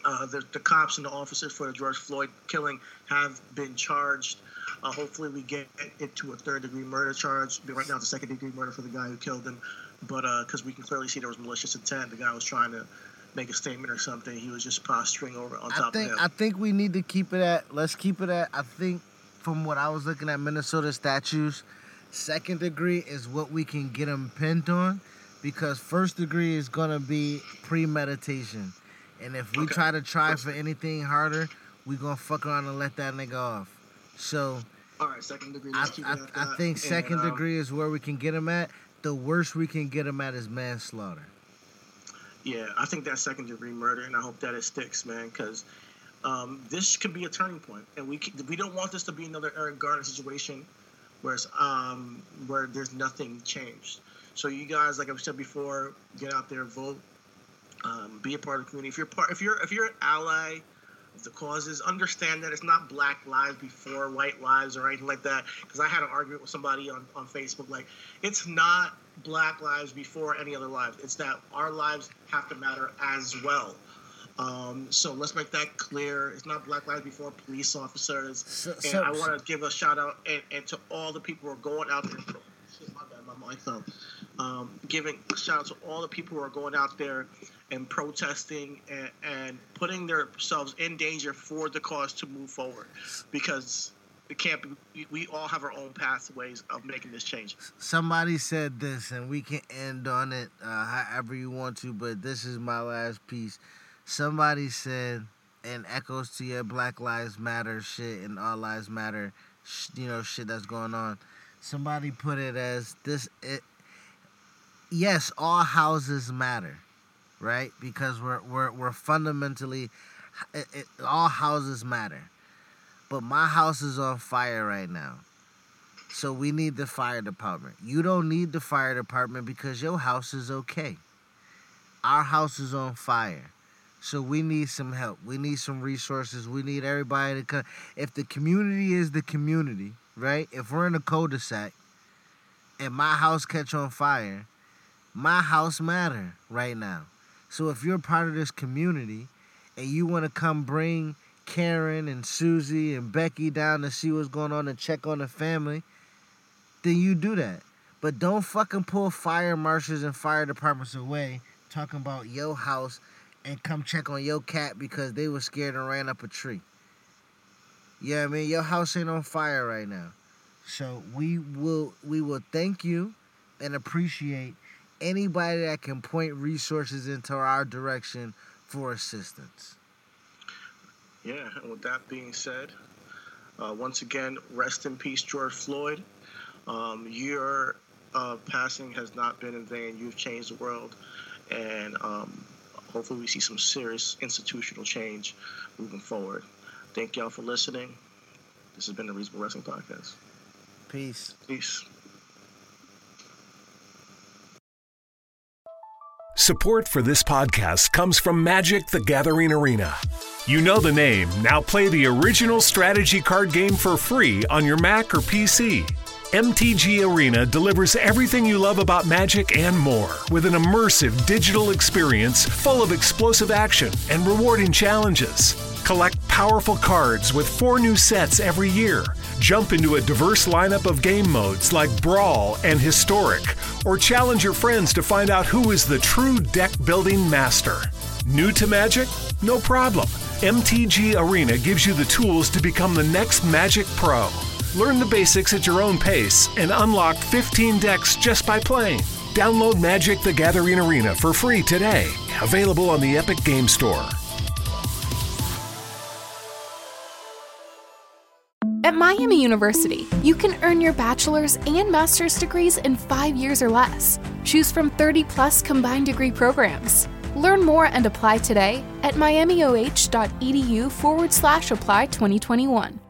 [0.04, 4.38] uh, the, the cops and the officers for the George Floyd killing have been charged.
[4.82, 5.68] Uh, hopefully, we get
[6.00, 7.60] it to a third degree murder charge.
[7.66, 9.60] Right now, it's a second degree murder for the guy who killed him.
[10.08, 12.84] But because we can clearly see there was malicious intent, the guy was trying to
[13.34, 14.36] make a statement or something.
[14.36, 16.24] He was just posturing over on I top think of him.
[16.24, 17.72] I think we need to keep it at.
[17.72, 18.48] Let's keep it at.
[18.52, 19.00] I think
[19.38, 21.62] from what I was looking at Minnesota statutes,
[22.10, 25.00] second degree is what we can get them pinned on,
[25.42, 28.72] because first degree is gonna be premeditation,
[29.22, 29.74] and if we Okay.
[29.74, 31.48] try to try for anything harder,
[31.86, 33.68] we gonna fuck around and let that nigga off.
[34.16, 34.58] So
[35.00, 35.72] All right, second degree.
[35.74, 38.70] I, I, I think And, second um, degree is where we can get him at.
[39.02, 41.26] The worst we can get him at is manslaughter.
[42.44, 45.64] Yeah, I think that's second degree murder, and I hope that it sticks, man, because
[46.24, 49.12] um, this could be a turning point, and we can, we don't want this to
[49.12, 50.64] be another Eric Garner situation,
[51.22, 54.00] where it's, um, where there's nothing changed.
[54.34, 56.98] So you guys, like I've said before, get out there, vote,
[57.84, 58.88] um, be a part of the community.
[58.88, 60.58] If you're part, if you're if you're an ally
[61.24, 61.80] the causes.
[61.80, 65.44] Understand that it's not black lives before white lives or anything like that.
[65.60, 67.68] Because I had an argument with somebody on, on Facebook.
[67.68, 67.86] Like,
[68.22, 70.98] it's not black lives before any other lives.
[71.02, 73.74] It's that our lives have to matter as well.
[74.38, 76.30] Um, so let's make that clear.
[76.30, 78.42] It's not Black Lives Before police officers.
[78.48, 81.20] So- and so- I want to give a shout out and, and to all the
[81.20, 82.18] people who are going out there.
[82.78, 83.84] Shit, my bad, my mic fell.
[84.42, 87.26] Um, giving shout out to all the people who are going out there
[87.70, 92.88] and protesting and, and putting themselves in danger for the cause to move forward
[93.30, 93.92] because
[94.28, 94.60] it can't
[94.94, 97.56] be, we- all have our own pathways of making this change.
[97.78, 102.20] Somebody said this, and we can end on it uh, however you want to, but
[102.20, 103.60] this is my last piece.
[104.06, 105.24] Somebody said,
[105.62, 109.32] and echoes to your Black Lives Matter shit and All Lives Matter,
[109.64, 111.18] sh- you know, shit that's going on.
[111.60, 113.28] Somebody put it as this.
[113.40, 113.60] It,
[114.92, 116.78] yes, all houses matter,
[117.40, 117.72] right?
[117.80, 119.90] Because we're we're we're fundamentally,
[120.54, 122.22] it, it, all houses matter.
[123.08, 125.16] But my house is on fire right now.
[126.10, 127.76] So we need the fire department.
[127.82, 130.98] You don't need the fire department because your house is okay.
[132.04, 133.50] Our house is on fire.
[134.00, 135.18] So we need some help.
[135.24, 136.48] We need some resources.
[136.48, 137.64] We need everybody to come.
[137.96, 140.48] If the community is the community, right?
[140.52, 141.72] If we're in a cul-de-sac
[142.80, 144.46] and my house catch on fire,
[145.14, 147.02] my house matter right now.
[147.48, 149.28] So if you're part of this community
[149.76, 154.28] and you want to come bring Karen and Susie and Becky down to see what's
[154.28, 155.82] going on and check on the family,
[156.82, 157.60] then you do that.
[158.00, 161.40] But don't fucking pull fire marshals and fire departments away
[161.70, 163.00] talking about your house
[163.44, 166.60] and come check on your cat because they were scared and ran up a tree.
[168.00, 170.12] Yeah, I mean your house ain't on fire right now.
[170.66, 173.14] So we will we will thank you
[173.60, 174.54] and appreciate
[175.02, 178.34] anybody that can point resources into our direction
[178.64, 179.74] for assistance.
[181.24, 182.70] Yeah, and with that being said,
[183.58, 186.02] uh, once again, rest in peace, George Floyd.
[186.66, 187.76] Um, your
[188.14, 189.98] uh, passing has not been in vain.
[189.98, 190.96] You've changed the world,
[191.50, 192.44] and um,
[192.92, 195.34] hopefully, we see some serious institutional change
[195.78, 196.44] moving forward.
[196.94, 197.94] Thank y'all for listening.
[198.74, 200.14] This has been the Reasonable Wrestling Podcast.
[200.88, 201.34] Peace.
[201.46, 201.84] Peace.
[206.42, 209.94] Support for this podcast comes from Magic the Gathering Arena.
[210.46, 211.28] You know the name.
[211.40, 215.88] Now play the original strategy card game for free on your Mac or PC.
[216.32, 222.46] MTG Arena delivers everything you love about Magic and more with an immersive digital experience
[222.46, 225.54] full of explosive action and rewarding challenges.
[225.84, 229.04] Collect powerful cards with four new sets every year.
[229.40, 233.42] Jump into a diverse lineup of game modes like Brawl and Historic,
[233.84, 237.76] or challenge your friends to find out who is the true deck building master.
[238.24, 239.08] New to Magic?
[239.42, 240.08] No problem.
[240.40, 244.30] MTG Arena gives you the tools to become the next Magic Pro.
[244.74, 249.00] Learn the basics at your own pace and unlock 15 decks just by playing.
[249.34, 252.10] Download Magic the Gathering Arena for free today.
[252.42, 254.08] Available on the Epic Game Store.
[258.84, 263.68] At Miami University, you can earn your bachelor's and master's degrees in five years or
[263.68, 264.18] less.
[264.42, 267.08] Choose from 30 plus combined degree programs.
[267.36, 273.01] Learn more and apply today at miamioh.edu forward slash apply 2021.